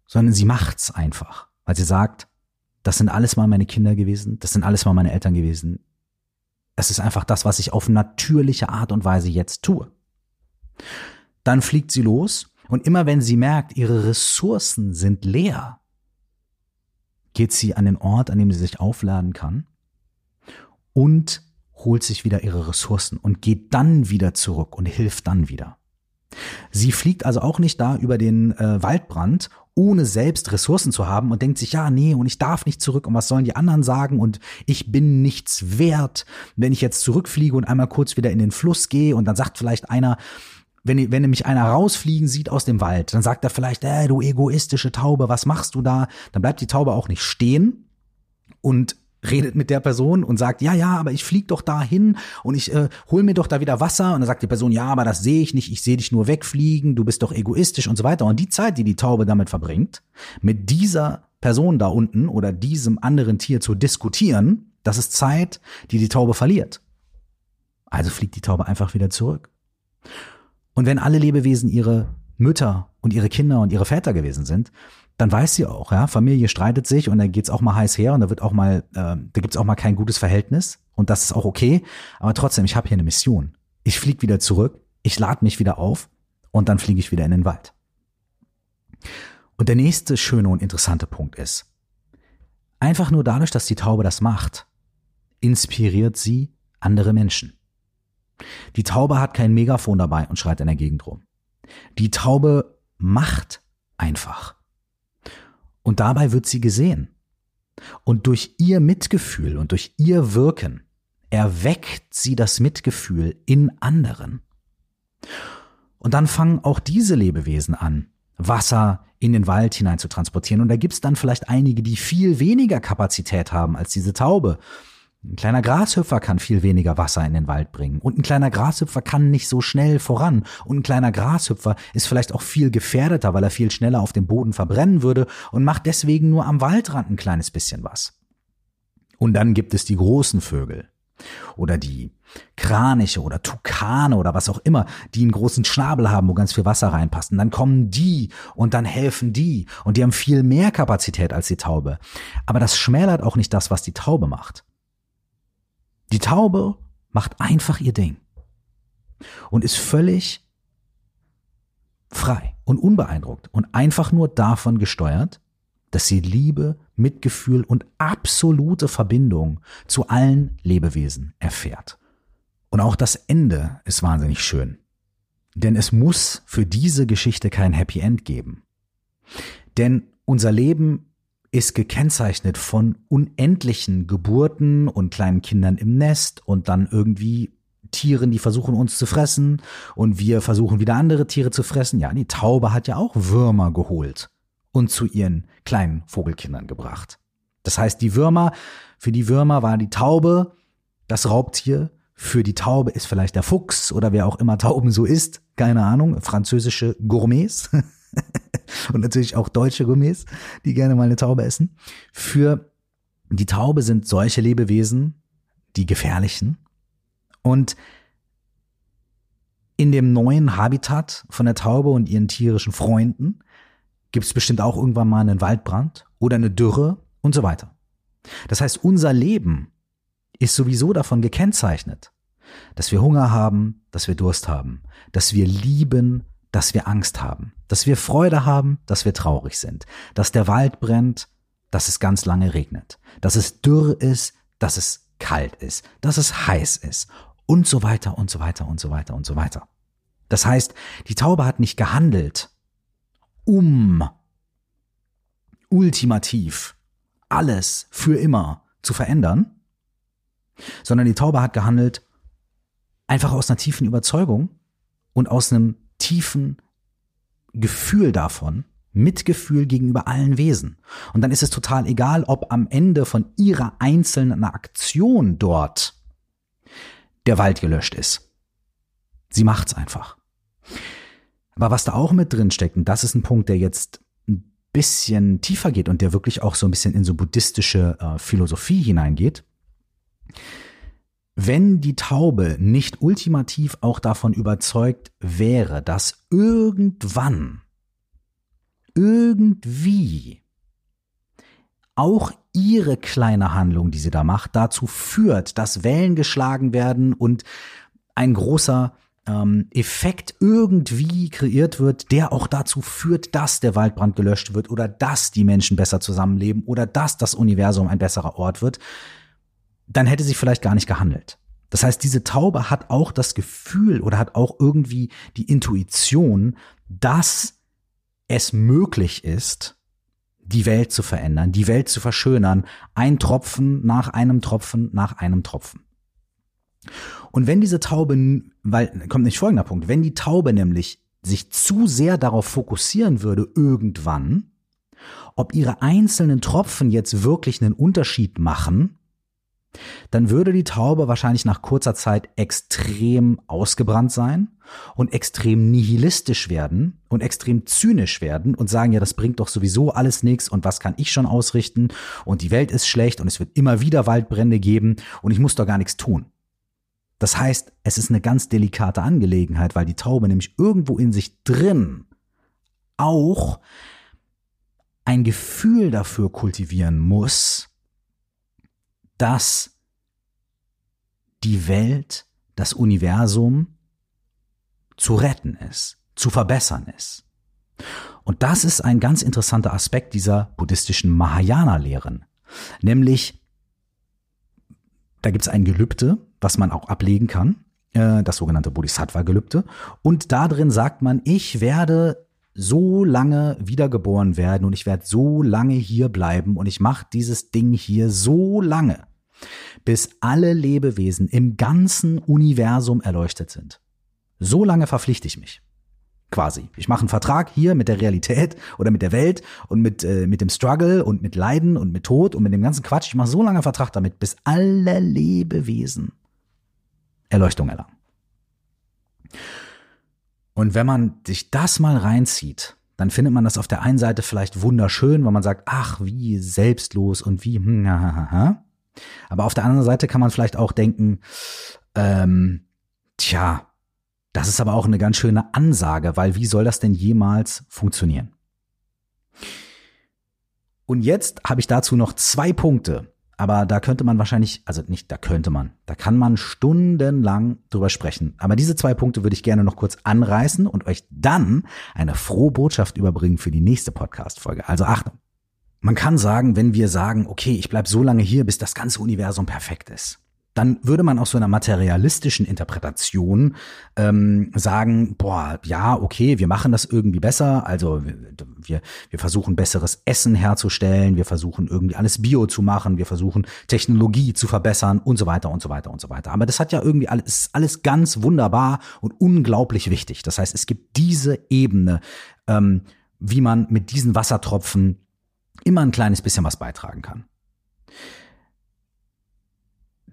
[0.07, 2.29] sondern sie macht's einfach, weil sie sagt,
[2.83, 5.85] das sind alles mal meine Kinder gewesen, das sind alles mal meine Eltern gewesen.
[6.77, 9.91] Es ist einfach das, was ich auf natürliche Art und Weise jetzt tue.
[11.49, 15.81] Dann fliegt sie los und immer wenn sie merkt, ihre Ressourcen sind leer,
[17.33, 19.67] geht sie an den Ort, an dem sie sich aufladen kann
[20.93, 25.79] und holt sich wieder ihre Ressourcen und geht dann wieder zurück und hilft dann wieder.
[26.71, 31.31] Sie fliegt also auch nicht da über den äh, Waldbrand, ohne selbst Ressourcen zu haben
[31.33, 33.83] und denkt sich, ja, nee, und ich darf nicht zurück und was sollen die anderen
[33.83, 38.39] sagen und ich bin nichts wert, wenn ich jetzt zurückfliege und einmal kurz wieder in
[38.39, 40.19] den Fluss gehe und dann sagt vielleicht einer,
[40.85, 44.21] wenn, wenn nämlich einer rausfliegen sieht aus dem Wald, dann sagt er vielleicht, äh, du
[44.21, 46.09] egoistische Taube, was machst du da?
[46.33, 47.89] Dann bleibt die Taube auch nicht stehen
[48.61, 48.97] und
[49.29, 52.55] redet mit der Person und sagt, ja, ja, aber ich flieg doch da hin und
[52.55, 54.15] ich äh, hol mir doch da wieder Wasser.
[54.15, 56.27] Und dann sagt die Person, ja, aber das sehe ich nicht, ich sehe dich nur
[56.27, 58.27] wegfliegen, du bist doch egoistisch und so weiter.
[58.27, 60.03] Und die Zeit, die die Taube damit verbringt,
[60.41, 65.61] mit dieser Person da unten oder diesem anderen Tier zu diskutieren, das ist Zeit,
[65.91, 66.81] die die Taube verliert.
[67.87, 69.51] Also fliegt die Taube einfach wieder zurück.
[70.79, 74.71] Und wenn alle Lebewesen ihre Mütter und ihre Kinder und ihre Väter gewesen sind,
[75.17, 78.15] dann weiß sie auch, ja, Familie streitet sich und da geht's auch mal heiß her
[78.15, 81.25] und da wird auch mal, äh, da gibt's auch mal kein gutes Verhältnis und das
[81.25, 81.83] ist auch okay.
[82.21, 83.57] Aber trotzdem, ich habe hier eine Mission.
[83.83, 86.09] Ich fliege wieder zurück, ich lade mich wieder auf
[86.53, 87.75] und dann fliege ich wieder in den Wald.
[89.57, 91.67] Und der nächste schöne und interessante Punkt ist,
[92.79, 94.69] einfach nur dadurch, dass die Taube das macht,
[95.41, 97.58] inspiriert sie andere Menschen.
[98.77, 101.23] Die Taube hat kein Megafon dabei und schreit in der Gegend rum.
[101.99, 103.63] Die Taube macht
[103.97, 104.55] einfach.
[105.83, 107.15] Und dabei wird sie gesehen.
[108.05, 110.83] Und durch ihr Mitgefühl und durch ihr Wirken
[111.31, 114.41] erweckt sie das Mitgefühl in anderen.
[115.99, 120.61] Und dann fangen auch diese Lebewesen an, Wasser in den Wald hinein zu transportieren.
[120.61, 124.59] Und da gibt's dann vielleicht einige, die viel weniger Kapazität haben als diese Taube
[125.25, 127.99] ein kleiner Grashüpfer kann viel weniger Wasser in den Wald bringen.
[127.99, 130.45] Und ein kleiner Grashüpfer kann nicht so schnell voran.
[130.65, 134.27] Und ein kleiner Grashüpfer ist vielleicht auch viel gefährdeter, weil er viel schneller auf dem
[134.27, 138.17] Boden verbrennen würde und macht deswegen nur am Waldrand ein kleines bisschen was.
[139.19, 140.89] Und dann gibt es die großen Vögel.
[141.57, 142.13] Oder die
[142.55, 146.65] Kraniche oder Tukane oder was auch immer, die einen großen Schnabel haben, wo ganz viel
[146.65, 147.33] Wasser reinpasst.
[147.33, 149.67] Und dann kommen die und dann helfen die.
[149.83, 151.99] Und die haben viel mehr Kapazität als die Taube.
[152.47, 154.65] Aber das schmälert auch nicht das, was die Taube macht.
[156.13, 156.77] Die Taube
[157.11, 158.17] macht einfach ihr Ding
[159.51, 160.47] und ist völlig
[162.11, 165.41] frei und unbeeindruckt und einfach nur davon gesteuert,
[165.91, 171.99] dass sie Liebe, Mitgefühl und absolute Verbindung zu allen Lebewesen erfährt.
[172.71, 174.79] Und auch das Ende ist wahnsinnig schön.
[175.55, 178.63] Denn es muss für diese Geschichte kein Happy End geben.
[179.77, 181.08] Denn unser Leben
[181.51, 187.53] ist gekennzeichnet von unendlichen Geburten und kleinen Kindern im Nest und dann irgendwie
[187.91, 189.63] Tieren, die versuchen uns zu fressen
[189.95, 192.01] und wir versuchen wieder andere Tiere zu fressen.
[192.01, 194.29] Ja, die Taube hat ja auch Würmer geholt
[194.73, 197.19] und zu ihren kleinen Vogelkindern gebracht.
[197.63, 198.53] Das heißt, die Würmer,
[198.99, 200.53] für die Würmer war die Taube
[201.07, 205.05] das Raubtier, für die Taube ist vielleicht der Fuchs oder wer auch immer Tauben so
[205.05, 207.71] ist, keine Ahnung, französische Gourmets.
[208.93, 210.25] und natürlich auch deutsche Gourmets,
[210.65, 211.77] die gerne mal eine Taube essen.
[212.13, 212.71] Für
[213.31, 215.23] die Taube sind solche Lebewesen
[215.77, 216.59] die gefährlichen.
[217.43, 217.77] Und
[219.77, 223.41] in dem neuen Habitat von der Taube und ihren tierischen Freunden
[224.11, 227.77] gibt es bestimmt auch irgendwann mal einen Waldbrand oder eine Dürre und so weiter.
[228.49, 229.71] Das heißt, unser Leben
[230.39, 232.13] ist sowieso davon gekennzeichnet,
[232.75, 237.53] dass wir Hunger haben, dass wir Durst haben, dass wir lieben, dass wir Angst haben,
[237.69, 241.29] dass wir Freude haben, dass wir traurig sind, dass der Wald brennt,
[241.71, 246.47] dass es ganz lange regnet, dass es dürr ist, dass es kalt ist, dass es
[246.47, 247.09] heiß ist
[247.47, 249.69] und so weiter und so weiter und so weiter und so weiter.
[250.29, 250.75] Das heißt,
[251.09, 252.51] die Taube hat nicht gehandelt,
[253.45, 254.09] um
[255.71, 256.77] ultimativ
[257.29, 259.61] alles für immer zu verändern,
[260.83, 262.03] sondern die Taube hat gehandelt
[263.07, 264.51] einfach aus einer tiefen Überzeugung
[265.13, 266.59] und aus einem tiefen
[267.53, 270.79] Gefühl davon, Mitgefühl gegenüber allen Wesen.
[271.13, 275.95] Und dann ist es total egal, ob am Ende von ihrer einzelnen Aktion dort
[277.27, 278.31] der Wald gelöscht ist.
[279.31, 280.17] Sie macht's einfach.
[281.55, 284.53] Aber was da auch mit drin steckt, und das ist ein Punkt, der jetzt ein
[284.73, 288.81] bisschen tiefer geht und der wirklich auch so ein bisschen in so buddhistische äh, Philosophie
[288.83, 289.45] hineingeht,
[291.41, 297.63] wenn die Taube nicht ultimativ auch davon überzeugt wäre, dass irgendwann,
[298.93, 300.43] irgendwie
[301.95, 307.45] auch ihre kleine Handlung, die sie da macht, dazu führt, dass Wellen geschlagen werden und
[308.17, 308.95] ein großer
[309.29, 314.89] ähm, Effekt irgendwie kreiert wird, der auch dazu führt, dass der Waldbrand gelöscht wird oder
[314.89, 318.81] dass die Menschen besser zusammenleben oder dass das Universum ein besserer Ort wird,
[319.89, 321.39] dann hätte sie vielleicht gar nicht gehandelt.
[321.71, 326.57] Das heißt, diese Taube hat auch das Gefühl oder hat auch irgendwie die Intuition,
[326.89, 327.61] dass
[328.27, 329.77] es möglich ist,
[330.41, 335.43] die Welt zu verändern, die Welt zu verschönern, ein Tropfen nach einem Tropfen nach einem
[335.43, 335.83] Tropfen.
[337.33, 341.87] Und wenn diese Taube, weil kommt nicht folgender Punkt, wenn die Taube nämlich sich zu
[341.87, 344.53] sehr darauf fokussieren würde irgendwann,
[345.37, 348.98] ob ihre einzelnen Tropfen jetzt wirklich einen Unterschied machen,
[350.11, 354.49] dann würde die Taube wahrscheinlich nach kurzer Zeit extrem ausgebrannt sein
[354.95, 359.91] und extrem nihilistisch werden und extrem zynisch werden und sagen, ja, das bringt doch sowieso
[359.93, 361.89] alles nichts und was kann ich schon ausrichten
[362.25, 365.55] und die Welt ist schlecht und es wird immer wieder Waldbrände geben und ich muss
[365.55, 366.27] doch gar nichts tun.
[367.19, 371.43] Das heißt, es ist eine ganz delikate Angelegenheit, weil die Taube nämlich irgendwo in sich
[371.43, 372.05] drin
[372.97, 373.61] auch
[375.05, 377.68] ein Gefühl dafür kultivieren muss,
[379.19, 379.77] dass
[381.45, 382.27] die Welt,
[382.57, 383.79] das Universum
[384.97, 387.25] zu retten ist, zu verbessern ist.
[388.25, 392.25] Und das ist ein ganz interessanter Aspekt dieser buddhistischen Mahayana-Lehren.
[392.83, 393.41] Nämlich,
[395.23, 399.65] da gibt es ein Gelübde, was man auch ablegen kann, äh, das sogenannte Bodhisattva-Gelübde.
[400.03, 402.27] Und da drin sagt man, ich werde
[402.59, 407.51] so lange wiedergeboren werden und ich werde so lange hier bleiben und ich mache dieses
[407.53, 409.07] Ding hier so lange,
[409.85, 413.81] bis alle Lebewesen im ganzen Universum erleuchtet sind.
[414.41, 415.63] So lange verpflichte ich mich.
[416.33, 416.69] Quasi.
[416.77, 420.27] Ich mache einen Vertrag hier mit der Realität oder mit der Welt und mit, äh,
[420.27, 423.07] mit dem Struggle und mit Leiden und mit Tod und mit dem ganzen Quatsch.
[423.07, 426.13] Ich mache so lange einen Vertrag damit, bis alle Lebewesen
[427.29, 427.93] Erleuchtung erlangen.
[430.59, 434.23] Und wenn man sich das mal reinzieht, dann findet man das auf der einen Seite
[434.23, 438.65] vielleicht wunderschön, weil man sagt, ach, wie selbstlos und wie, hm, ha.
[439.29, 441.21] Aber auf der anderen Seite kann man vielleicht auch denken,
[441.95, 442.67] ähm,
[443.19, 443.69] tja,
[444.33, 448.35] das ist aber auch eine ganz schöne Ansage, weil wie soll das denn jemals funktionieren?
[450.87, 455.11] Und jetzt habe ich dazu noch zwei Punkte, aber da könnte man wahrscheinlich, also nicht,
[455.13, 458.35] da könnte man, da kann man stundenlang drüber sprechen.
[458.39, 461.63] Aber diese zwei Punkte würde ich gerne noch kurz anreißen und euch dann
[461.95, 464.69] eine frohe Botschaft überbringen für die nächste Podcast-Folge.
[464.69, 465.15] Also Achtung.
[465.81, 469.01] Man kann sagen, wenn wir sagen, okay, ich bleib so lange hier, bis das ganze
[469.01, 470.19] Universum perfekt ist,
[470.59, 473.55] dann würde man aus so einer materialistischen Interpretation
[473.95, 477.65] ähm, sagen, boah, ja, okay, wir machen das irgendwie besser.
[477.65, 483.07] Also wir, wir versuchen besseres Essen herzustellen, wir versuchen irgendwie alles Bio zu machen, wir
[483.07, 486.33] versuchen Technologie zu verbessern und so weiter und so weiter und so weiter.
[486.33, 490.25] Aber das hat ja irgendwie alles, alles ganz wunderbar und unglaublich wichtig.
[490.25, 492.01] Das heißt, es gibt diese Ebene,
[492.49, 492.83] ähm,
[493.21, 494.99] wie man mit diesen Wassertropfen
[495.63, 497.27] immer ein kleines bisschen was beitragen kann.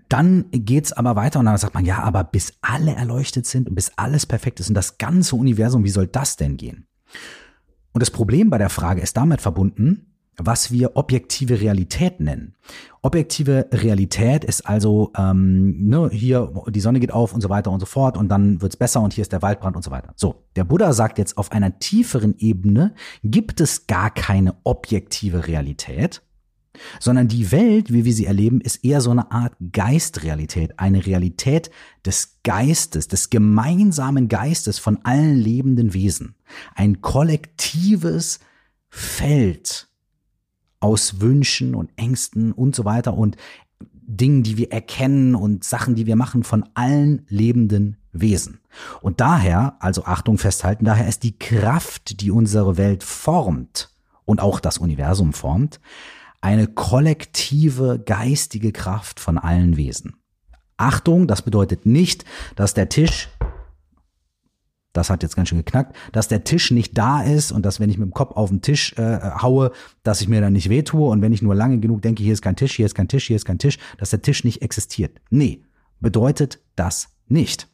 [0.10, 3.76] Dann geht's aber weiter und dann sagt man, ja, aber bis alle erleuchtet sind und
[3.76, 6.88] bis alles perfekt ist und das ganze Universum, wie soll das denn gehen?
[7.92, 12.56] Und das Problem bei der Frage ist damit verbunden, was wir objektive Realität nennen.
[13.02, 17.80] Objektive Realität ist also, ähm, ne, hier die Sonne geht auf und so weiter und
[17.80, 20.14] so fort und dann wird's besser und hier ist der Waldbrand und so weiter.
[20.16, 26.22] So, der Buddha sagt jetzt, auf einer tieferen Ebene gibt es gar keine objektive Realität,
[27.00, 31.70] sondern die Welt, wie wir sie erleben, ist eher so eine Art Geistrealität, eine Realität
[32.06, 36.36] des Geistes, des gemeinsamen Geistes von allen lebenden Wesen,
[36.76, 38.40] ein kollektives
[38.90, 39.88] Feld
[40.80, 43.16] aus Wünschen und Ängsten und so weiter.
[43.16, 43.38] Und
[44.08, 48.60] Dingen, die wir erkennen und Sachen, die wir machen von allen lebenden Wesen.
[49.02, 53.90] Und daher, also Achtung festhalten, daher ist die Kraft, die unsere Welt formt
[54.26, 55.80] und auch das Universum formt,
[56.46, 60.18] eine kollektive geistige Kraft von allen Wesen.
[60.78, 62.24] Achtung, das bedeutet nicht,
[62.56, 63.30] dass der Tisch
[64.94, 67.90] das hat jetzt ganz schön geknackt, dass der Tisch nicht da ist und dass wenn
[67.90, 71.10] ich mit dem Kopf auf den Tisch äh, haue, dass ich mir dann nicht wehtue
[71.10, 73.28] und wenn ich nur lange genug denke, hier ist kein Tisch, hier ist kein Tisch,
[73.28, 75.20] hier ist kein Tisch, dass der Tisch nicht existiert.
[75.30, 75.66] Nee,
[76.00, 77.68] bedeutet das nicht.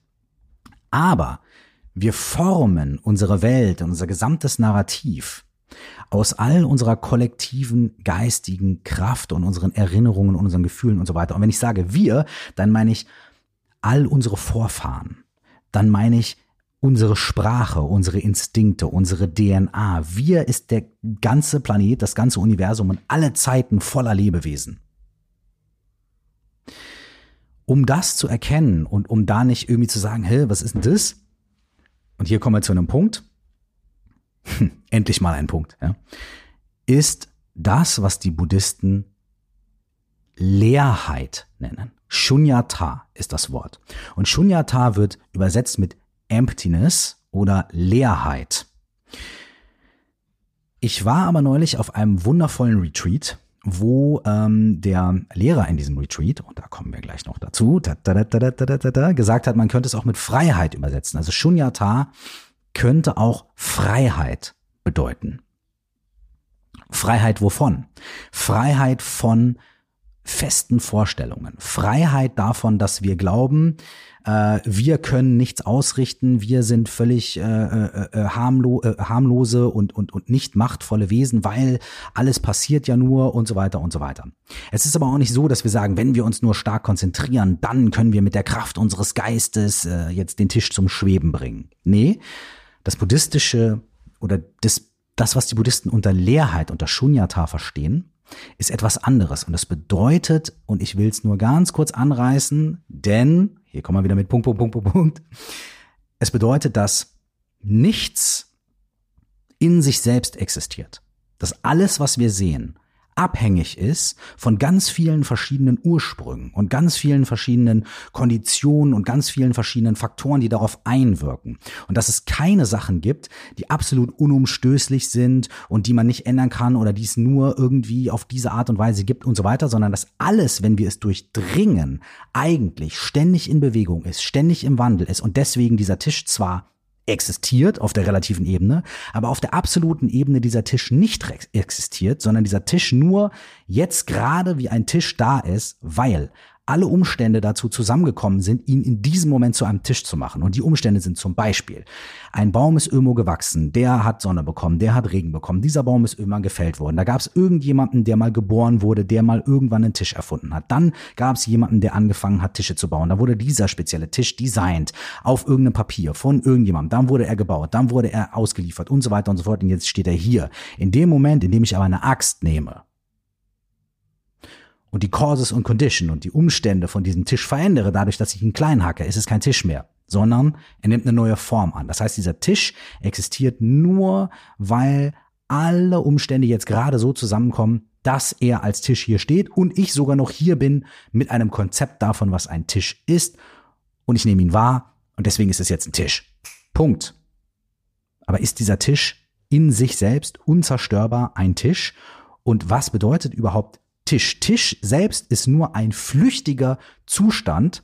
[0.89, 1.41] Aber
[1.93, 5.45] wir formen unsere Welt, unser gesamtes Narrativ
[6.09, 11.35] aus all unserer kollektiven geistigen Kraft und unseren Erinnerungen und unseren Gefühlen und so weiter.
[11.35, 13.07] Und wenn ich sage wir, dann meine ich
[13.81, 15.23] all unsere Vorfahren.
[15.71, 16.37] Dann meine ich
[16.81, 20.01] unsere Sprache, unsere Instinkte, unsere DNA.
[20.03, 20.83] Wir ist der
[21.21, 24.79] ganze Planet, das ganze Universum und alle Zeiten voller Lebewesen.
[27.65, 30.81] Um das zu erkennen und um da nicht irgendwie zu sagen, hä, was ist denn
[30.81, 31.15] das?
[32.17, 33.23] Und hier kommen wir zu einem Punkt.
[34.89, 35.95] Endlich mal ein Punkt, ja.
[36.85, 39.05] Ist das, was die Buddhisten
[40.35, 41.91] Leerheit nennen.
[42.07, 43.79] Shunyata ist das Wort.
[44.15, 45.95] Und Shunyata wird übersetzt mit
[46.27, 48.65] Emptiness oder Leerheit.
[50.79, 56.41] Ich war aber neulich auf einem wundervollen Retreat, wo ähm, der Lehrer in diesem Retreat,
[56.41, 59.93] und da kommen wir gleich noch dazu, da, da, da, gesagt hat, man könnte es
[59.93, 61.17] auch mit Freiheit übersetzen.
[61.17, 62.11] Also Shunyata
[62.73, 65.41] könnte auch Freiheit bedeuten.
[66.89, 67.85] Freiheit wovon?
[68.31, 69.57] Freiheit von
[70.23, 71.55] festen Vorstellungen.
[71.57, 73.77] Freiheit davon, dass wir glauben,
[74.23, 79.95] äh, wir können nichts ausrichten, wir sind völlig äh, äh, äh, harmlo äh, harmlose und,
[79.95, 81.79] und, und nicht machtvolle Wesen, weil
[82.13, 84.25] alles passiert ja nur und so weiter und so weiter.
[84.71, 87.57] Es ist aber auch nicht so, dass wir sagen, wenn wir uns nur stark konzentrieren,
[87.61, 91.69] dann können wir mit der Kraft unseres Geistes äh, jetzt den Tisch zum Schweben bringen.
[91.83, 92.19] Nee,
[92.83, 93.81] das buddhistische
[94.19, 98.11] oder das, das was die Buddhisten unter Leerheit, unter Shunyata verstehen,
[98.57, 99.43] ist etwas anderes.
[99.43, 104.03] Und das bedeutet, und ich will es nur ganz kurz anreißen, denn, hier kommen wir
[104.03, 105.21] wieder mit Punkt, Punkt, Punkt, Punkt, Punkt.
[106.19, 107.17] Es bedeutet, dass
[107.61, 108.53] nichts
[109.59, 111.01] in sich selbst existiert.
[111.37, 112.77] Dass alles, was wir sehen,
[113.21, 119.53] abhängig ist von ganz vielen verschiedenen Ursprüngen und ganz vielen verschiedenen Konditionen und ganz vielen
[119.53, 121.59] verschiedenen Faktoren, die darauf einwirken.
[121.87, 123.29] Und dass es keine Sachen gibt,
[123.59, 128.09] die absolut unumstößlich sind und die man nicht ändern kann oder die es nur irgendwie
[128.09, 130.99] auf diese Art und Weise gibt und so weiter, sondern dass alles, wenn wir es
[130.99, 132.01] durchdringen,
[132.33, 136.71] eigentlich ständig in Bewegung ist, ständig im Wandel ist und deswegen dieser Tisch zwar
[137.11, 142.43] existiert auf der relativen Ebene, aber auf der absoluten Ebene dieser Tisch nicht existiert, sondern
[142.43, 143.31] dieser Tisch nur
[143.67, 146.31] jetzt gerade wie ein Tisch da ist, weil
[146.71, 150.41] alle Umstände dazu zusammengekommen sind, ihn in diesem Moment zu einem Tisch zu machen.
[150.41, 151.83] Und die Umstände sind zum Beispiel,
[152.31, 156.05] ein Baum ist irgendwo gewachsen, der hat Sonne bekommen, der hat Regen bekommen, dieser Baum
[156.05, 156.95] ist irgendwann gefällt worden.
[156.95, 160.71] Da gab es irgendjemanden, der mal geboren wurde, der mal irgendwann einen Tisch erfunden hat.
[160.71, 163.09] Dann gab es jemanden, der angefangen hat, Tische zu bauen.
[163.09, 166.89] Da wurde dieser spezielle Tisch designt auf irgendeinem Papier von irgendjemandem.
[166.89, 169.61] Dann wurde er gebaut, dann wurde er ausgeliefert und so weiter und so fort.
[169.61, 170.49] Und jetzt steht er hier.
[170.77, 172.83] In dem Moment, in dem ich aber eine Axt nehme
[174.91, 178.43] und die Causes und Condition und die Umstände von diesem Tisch verändere, dadurch, dass ich
[178.43, 181.87] ihn klein hacke, ist es kein Tisch mehr, sondern er nimmt eine neue Form an.
[181.87, 185.13] Das heißt, dieser Tisch existiert nur, weil
[185.47, 190.15] alle Umstände jetzt gerade so zusammenkommen, dass er als Tisch hier steht und ich sogar
[190.15, 193.37] noch hier bin mit einem Konzept davon, was ein Tisch ist
[194.05, 196.33] und ich nehme ihn wahr und deswegen ist es jetzt ein Tisch.
[196.73, 197.13] Punkt.
[198.25, 201.93] Aber ist dieser Tisch in sich selbst unzerstörbar ein Tisch?
[202.43, 203.80] Und was bedeutet überhaupt
[204.11, 204.41] Tisch.
[204.41, 207.81] Tisch selbst ist nur ein flüchtiger Zustand,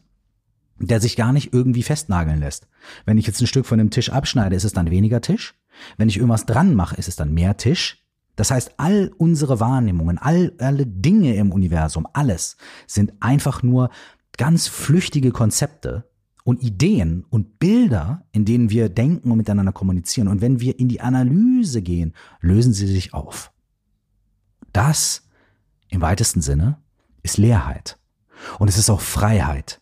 [0.77, 2.67] der sich gar nicht irgendwie festnageln lässt.
[3.05, 5.55] Wenn ich jetzt ein Stück von dem Tisch abschneide, ist es dann weniger Tisch.
[5.95, 8.03] Wenn ich irgendwas dran mache, ist es dann mehr Tisch.
[8.35, 13.89] Das heißt, all unsere Wahrnehmungen, all, alle Dinge im Universum, alles sind einfach nur
[14.35, 16.09] ganz flüchtige Konzepte
[16.43, 20.27] und Ideen und Bilder, in denen wir denken und miteinander kommunizieren.
[20.27, 23.53] Und wenn wir in die Analyse gehen, lösen sie sich auf.
[24.73, 25.26] Das
[25.89, 26.81] im weitesten Sinne
[27.23, 27.99] ist Leerheit.
[28.59, 29.81] Und es ist auch Freiheit.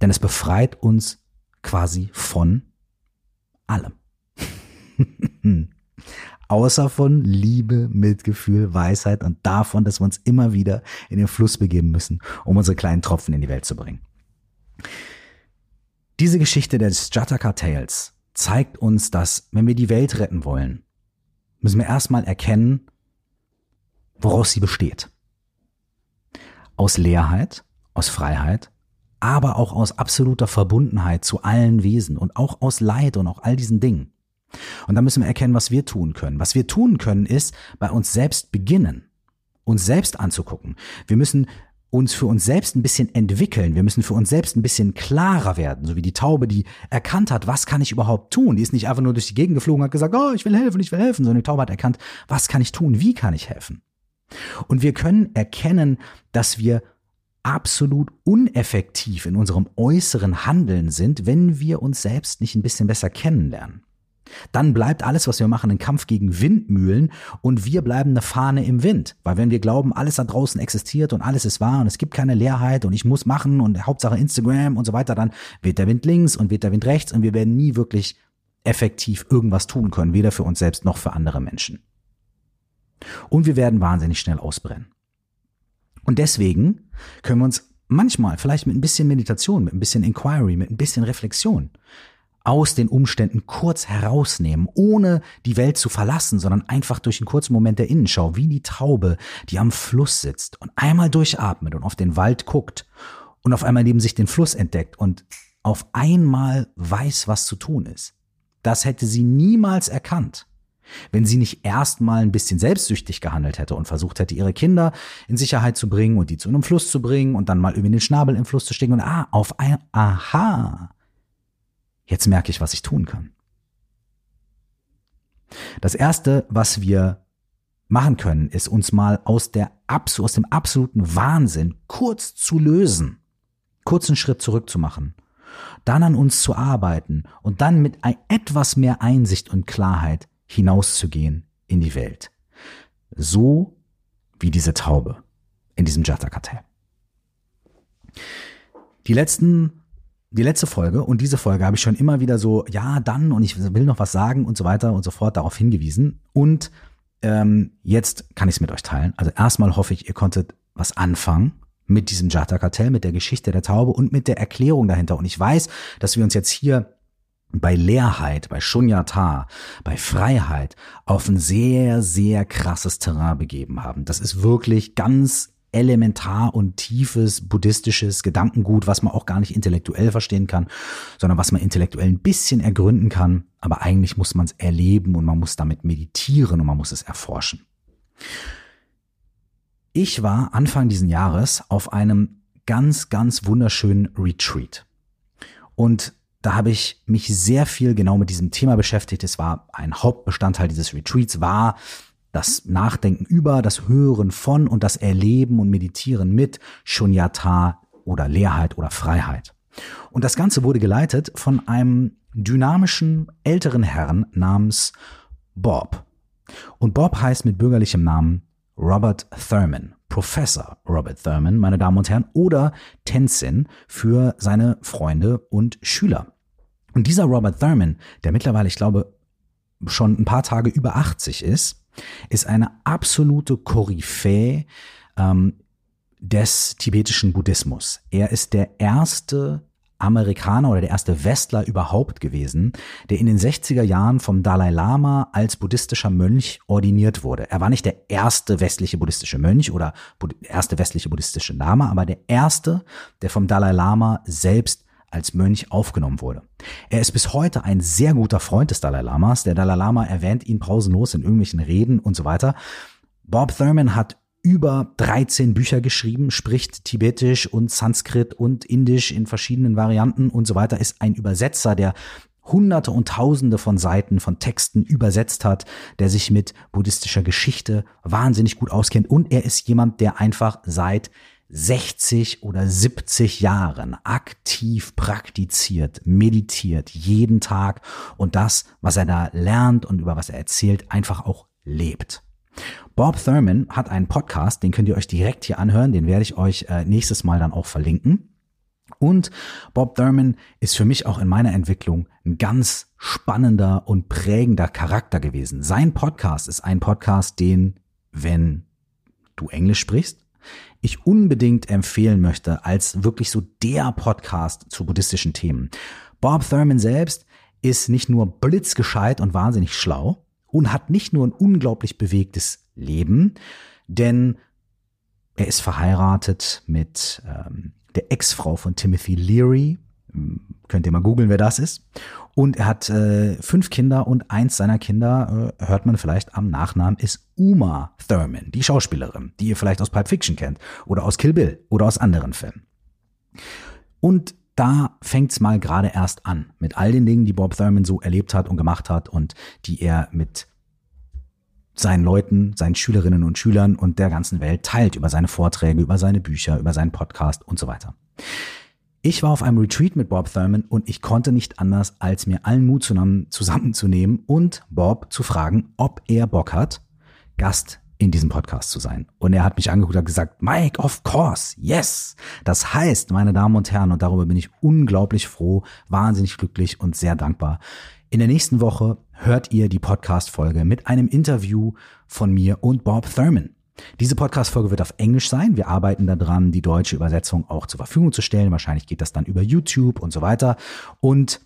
[0.00, 1.22] Denn es befreit uns
[1.62, 2.62] quasi von
[3.66, 3.92] allem.
[6.48, 11.58] Außer von Liebe, Mitgefühl, Weisheit und davon, dass wir uns immer wieder in den Fluss
[11.58, 14.00] begeben müssen, um unsere kleinen Tropfen in die Welt zu bringen.
[16.18, 20.82] Diese Geschichte des Jataka Tales zeigt uns, dass wenn wir die Welt retten wollen,
[21.60, 22.90] müssen wir erstmal erkennen,
[24.14, 25.10] woraus sie besteht
[26.80, 27.62] aus Leerheit,
[27.92, 28.70] aus Freiheit,
[29.20, 33.54] aber auch aus absoluter Verbundenheit zu allen Wesen und auch aus Leid und auch all
[33.54, 34.14] diesen Dingen.
[34.88, 36.40] Und da müssen wir erkennen, was wir tun können.
[36.40, 39.04] Was wir tun können, ist bei uns selbst beginnen,
[39.64, 40.74] uns selbst anzugucken.
[41.06, 41.48] Wir müssen
[41.90, 43.74] uns für uns selbst ein bisschen entwickeln.
[43.74, 47.30] Wir müssen für uns selbst ein bisschen klarer werden, so wie die Taube, die erkannt
[47.30, 48.56] hat, was kann ich überhaupt tun?
[48.56, 50.80] Die ist nicht einfach nur durch die Gegend geflogen, hat gesagt, oh, ich will helfen,
[50.80, 53.00] ich will helfen, sondern die Taube hat erkannt, was kann ich tun?
[53.00, 53.82] Wie kann ich helfen?
[54.68, 55.98] Und wir können erkennen,
[56.32, 56.82] dass wir
[57.42, 63.10] absolut uneffektiv in unserem äußeren Handeln sind, wenn wir uns selbst nicht ein bisschen besser
[63.10, 63.82] kennenlernen.
[64.52, 67.10] Dann bleibt alles, was wir machen, ein Kampf gegen Windmühlen
[67.40, 69.16] und wir bleiben eine Fahne im Wind.
[69.24, 72.14] Weil wenn wir glauben, alles da draußen existiert und alles ist wahr und es gibt
[72.14, 75.86] keine Leerheit und ich muss machen und Hauptsache Instagram und so weiter, dann weht der
[75.86, 78.16] Wind links und weht der Wind rechts und wir werden nie wirklich
[78.62, 81.80] effektiv irgendwas tun können, weder für uns selbst noch für andere Menschen.
[83.28, 84.88] Und wir werden wahnsinnig schnell ausbrennen.
[86.04, 86.90] Und deswegen
[87.22, 90.76] können wir uns manchmal vielleicht mit ein bisschen Meditation, mit ein bisschen Inquiry, mit ein
[90.76, 91.70] bisschen Reflexion
[92.42, 97.52] aus den Umständen kurz herausnehmen, ohne die Welt zu verlassen, sondern einfach durch einen kurzen
[97.52, 101.96] Moment der Innenschau, wie die Taube, die am Fluss sitzt und einmal durchatmet und auf
[101.96, 102.86] den Wald guckt
[103.42, 105.24] und auf einmal neben sich den Fluss entdeckt und
[105.62, 108.14] auf einmal weiß, was zu tun ist.
[108.62, 110.46] Das hätte sie niemals erkannt,
[111.12, 114.92] wenn sie nicht erstmal ein bisschen selbstsüchtig gehandelt hätte und versucht hätte, ihre Kinder
[115.28, 117.92] in Sicherheit zu bringen und die zu einem Fluss zu bringen und dann mal irgendwie
[117.92, 120.90] den Schnabel im Fluss zu stecken und ah, auf ein, aha,
[122.10, 123.30] Jetzt merke ich, was ich tun kann.
[125.80, 127.24] Das erste, was wir
[127.86, 133.20] machen können, ist uns mal aus der aus dem absoluten Wahnsinn kurz zu lösen,
[133.84, 135.14] kurzen Schritt zurückzumachen,
[135.84, 141.80] dann an uns zu arbeiten und dann mit etwas mehr Einsicht und Klarheit hinauszugehen in
[141.80, 142.32] die Welt.
[143.14, 143.76] So
[144.38, 145.22] wie diese Taube
[145.76, 146.60] in diesem Jata-Kartell.
[149.06, 149.80] Die letzten
[150.32, 153.42] die letzte Folge und diese Folge habe ich schon immer wieder so, ja, dann und
[153.42, 156.20] ich will noch was sagen und so weiter und so fort darauf hingewiesen.
[156.32, 156.70] Und
[157.22, 159.12] ähm, jetzt kann ich es mit euch teilen.
[159.16, 161.52] Also erstmal hoffe ich, ihr konntet was anfangen
[161.86, 165.18] mit diesem Jata-Kartell, mit der Geschichte der Taube und mit der Erklärung dahinter.
[165.18, 166.94] Und ich weiß, dass wir uns jetzt hier
[167.52, 169.46] bei Leerheit, bei Shunyata,
[169.84, 174.04] bei Freiheit auf ein sehr, sehr krasses Terrain begeben haben.
[174.04, 180.10] Das ist wirklich ganz elementar und tiefes buddhistisches Gedankengut, was man auch gar nicht intellektuell
[180.10, 180.66] verstehen kann,
[181.18, 183.44] sondern was man intellektuell ein bisschen ergründen kann.
[183.60, 187.02] Aber eigentlich muss man es erleben und man muss damit meditieren und man muss es
[187.02, 187.66] erforschen.
[189.92, 194.86] Ich war Anfang diesen Jahres auf einem ganz, ganz wunderschönen Retreat.
[195.74, 199.24] Und da habe ich mich sehr viel genau mit diesem Thema beschäftigt.
[199.24, 201.76] Es war ein Hauptbestandteil dieses Retreats, war
[202.32, 208.78] das Nachdenken über, das Hören von und das Erleben und Meditieren mit Shunyata oder Leerheit
[208.78, 209.54] oder Freiheit.
[210.10, 214.92] Und das Ganze wurde geleitet von einem dynamischen älteren Herrn namens
[215.54, 216.04] Bob.
[216.78, 218.42] Und Bob heißt mit bürgerlichem Namen
[218.76, 222.74] Robert Thurman, Professor Robert Thurman, meine Damen und Herren, oder
[223.06, 226.34] Tenzin für seine Freunde und Schüler.
[226.92, 229.14] Und dieser Robert Thurman, der mittlerweile, ich glaube,
[229.86, 231.86] schon ein paar Tage über 80 ist,
[232.28, 234.66] ist eine absolute Koryphäe
[235.16, 235.54] ähm,
[236.18, 238.00] des tibetischen Buddhismus.
[238.10, 239.69] Er ist der erste
[240.00, 242.72] Amerikaner oder der erste Westler überhaupt gewesen,
[243.08, 247.50] der in den 60er Jahren vom Dalai Lama als buddhistischer Mönch ordiniert wurde.
[247.50, 249.92] Er war nicht der erste westliche buddhistische Mönch oder
[250.42, 252.84] erste westliche buddhistische Lama, aber der erste,
[253.22, 256.42] der vom Dalai Lama selbst als Mönch aufgenommen wurde.
[256.88, 259.42] Er ist bis heute ein sehr guter Freund des Dalai Lamas.
[259.42, 262.54] Der Dalai Lama erwähnt ihn pausenlos in irgendwelchen Reden und so weiter.
[263.24, 269.76] Bob Thurman hat über 13 Bücher geschrieben, spricht Tibetisch und Sanskrit und Indisch in verschiedenen
[269.76, 271.94] Varianten und so weiter, ist ein Übersetzer, der
[272.42, 275.66] Hunderte und Tausende von Seiten von Texten übersetzt hat,
[275.98, 281.10] der sich mit buddhistischer Geschichte wahnsinnig gut auskennt und er ist jemand, der einfach seit
[281.50, 287.82] 60 oder 70 Jahren aktiv praktiziert, meditiert, jeden Tag
[288.16, 292.22] und das, was er da lernt und über was er erzählt, einfach auch lebt.
[293.00, 296.36] Bob Thurman hat einen Podcast, den könnt ihr euch direkt hier anhören, den werde ich
[296.36, 298.34] euch äh, nächstes Mal dann auch verlinken.
[298.98, 299.30] Und
[299.72, 305.18] Bob Thurman ist für mich auch in meiner Entwicklung ein ganz spannender und prägender Charakter
[305.18, 305.62] gewesen.
[305.62, 307.80] Sein Podcast ist ein Podcast, den,
[308.12, 308.66] wenn
[309.34, 310.22] du Englisch sprichst,
[310.82, 315.70] ich unbedingt empfehlen möchte als wirklich so der Podcast zu buddhistischen Themen.
[316.20, 317.24] Bob Thurman selbst
[317.62, 323.34] ist nicht nur blitzgescheit und wahnsinnig schlau und hat nicht nur ein unglaublich bewegtes Leben,
[323.86, 324.38] denn
[325.36, 329.78] er ist verheiratet mit ähm, der Ex-Frau von Timothy Leary.
[330.12, 331.86] Hm, könnt ihr mal googeln, wer das ist.
[332.34, 336.48] Und er hat äh, fünf Kinder und eins seiner Kinder, äh, hört man vielleicht am
[336.48, 341.18] Nachnamen, ist Uma Thurman, die Schauspielerin, die ihr vielleicht aus Pulp Fiction kennt oder aus
[341.18, 342.66] Kill Bill oder aus anderen Filmen.
[344.00, 348.00] Und da fängt's mal gerade erst an mit all den Dingen, die Bob Thurman so
[348.00, 350.48] erlebt hat und gemacht hat und die er mit
[351.80, 355.98] seinen Leuten, seinen Schülerinnen und Schülern und der ganzen Welt teilt über seine Vorträge, über
[355.98, 357.94] seine Bücher, über seinen Podcast und so weiter.
[359.02, 362.40] Ich war auf einem Retreat mit Bob Thurman und ich konnte nicht anders, als mir
[362.44, 366.82] allen Mut zusammenzunehmen und Bob zu fragen, ob er Bock hat,
[367.38, 369.06] Gast in diesem Podcast zu sein.
[369.18, 372.16] Und er hat mich angeguckt und gesagt, Mike, of course, yes.
[372.44, 376.96] Das heißt, meine Damen und Herren, und darüber bin ich unglaublich froh, wahnsinnig glücklich und
[376.96, 377.58] sehr dankbar.
[378.08, 381.72] In der nächsten Woche hört ihr die Podcast-Folge mit einem Interview
[382.06, 383.50] von mir und Bob Thurman.
[383.98, 385.56] Diese Podcast-Folge wird auf Englisch sein.
[385.56, 388.50] Wir arbeiten daran, die deutsche Übersetzung auch zur Verfügung zu stellen.
[388.50, 390.56] Wahrscheinlich geht das dann über YouTube und so weiter.
[391.00, 391.40] Und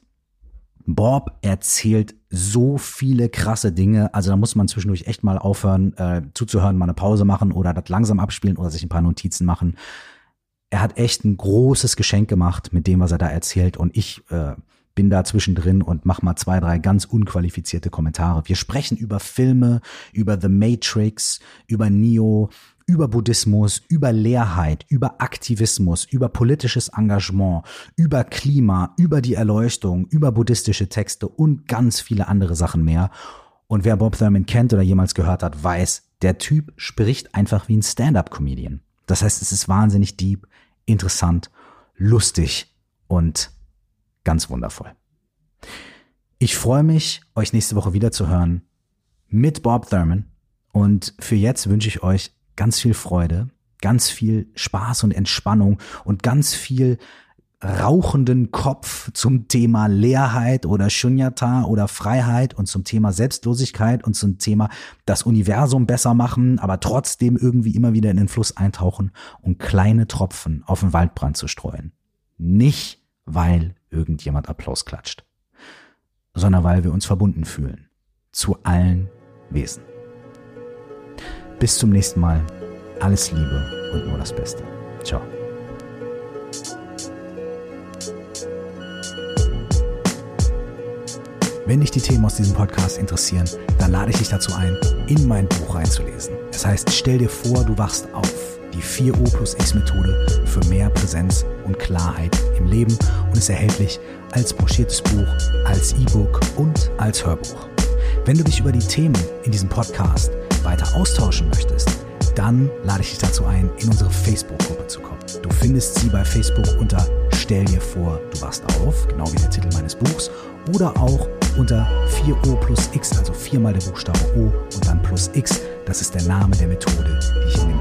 [0.86, 4.14] Bob erzählt so viele krasse Dinge.
[4.14, 7.74] Also da muss man zwischendurch echt mal aufhören, äh, zuzuhören, mal eine Pause machen oder
[7.74, 9.76] das langsam abspielen oder sich ein paar Notizen machen.
[10.70, 13.76] Er hat echt ein großes Geschenk gemacht mit dem, was er da erzählt.
[13.76, 14.54] Und ich äh,
[14.94, 18.42] bin da zwischendrin und mach mal zwei, drei ganz unqualifizierte Kommentare.
[18.46, 19.80] Wir sprechen über Filme,
[20.12, 22.50] über The Matrix, über Neo,
[22.86, 27.64] über Buddhismus, über Leerheit, über Aktivismus, über politisches Engagement,
[27.96, 33.10] über Klima, über die Erleuchtung, über buddhistische Texte und ganz viele andere Sachen mehr.
[33.66, 37.76] Und wer Bob Thurman kennt oder jemals gehört hat, weiß, der Typ spricht einfach wie
[37.76, 38.80] ein Stand-up-Comedian.
[39.06, 40.46] Das heißt, es ist wahnsinnig deep,
[40.86, 41.50] interessant,
[41.96, 42.74] lustig
[43.06, 43.50] und
[44.24, 44.92] ganz wundervoll.
[46.38, 48.62] Ich freue mich, euch nächste Woche wieder zu hören
[49.28, 50.26] mit Bob Thurman.
[50.72, 53.48] Und für jetzt wünsche ich euch ganz viel Freude,
[53.80, 56.98] ganz viel Spaß und Entspannung und ganz viel
[57.64, 64.38] rauchenden Kopf zum Thema Leerheit oder Shunyata oder Freiheit und zum Thema Selbstlosigkeit und zum
[64.38, 64.68] Thema
[65.06, 70.06] das Universum besser machen, aber trotzdem irgendwie immer wieder in den Fluss eintauchen und kleine
[70.06, 71.92] Tropfen auf den Waldbrand zu streuen.
[72.36, 75.24] Nicht, weil irgendjemand Applaus klatscht,
[76.34, 77.88] sondern weil wir uns verbunden fühlen
[78.32, 79.08] zu allen
[79.50, 79.82] Wesen.
[81.58, 82.44] Bis zum nächsten Mal.
[83.00, 84.62] Alles Liebe und nur das Beste.
[85.02, 85.20] Ciao.
[91.66, 93.48] Wenn dich die Themen aus diesem Podcast interessieren,
[93.78, 96.36] dann lade ich dich dazu ein, in mein Buch reinzulesen.
[96.50, 98.43] Es heißt, stell dir vor, du wachst auf.
[98.74, 102.96] Die 4O plus X Methode für mehr Präsenz und Klarheit im Leben
[103.28, 104.00] und ist erhältlich
[104.32, 105.28] als broschiertes Buch,
[105.64, 107.68] als E-Book und als Hörbuch.
[108.24, 110.32] Wenn du dich über die Themen in diesem Podcast
[110.64, 111.88] weiter austauschen möchtest,
[112.34, 115.20] dann lade ich dich dazu ein, in unsere Facebook-Gruppe zu kommen.
[115.42, 117.06] Du findest sie bei Facebook unter
[117.44, 120.30] Stell dir vor, du wachst auf, genau wie der Titel meines Buchs,
[120.74, 121.86] oder auch unter
[122.24, 125.60] 4O plus X, also viermal der Buchstabe O und dann plus X.
[125.84, 127.73] Das ist der Name der Methode, die ich in.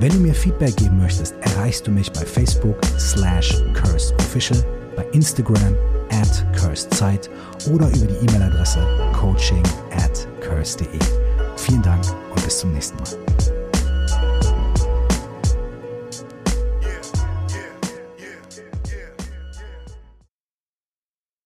[0.00, 4.64] Wenn du mir Feedback geben möchtest, erreichst du mich bei Facebook slash CurseOfficial,
[4.96, 5.76] bei Instagram
[6.10, 7.30] at CursedZeit
[7.70, 8.80] oder über die E-Mail-Adresse
[9.12, 10.88] coaching at curse.de.
[11.56, 13.43] Vielen Dank und bis zum nächsten Mal.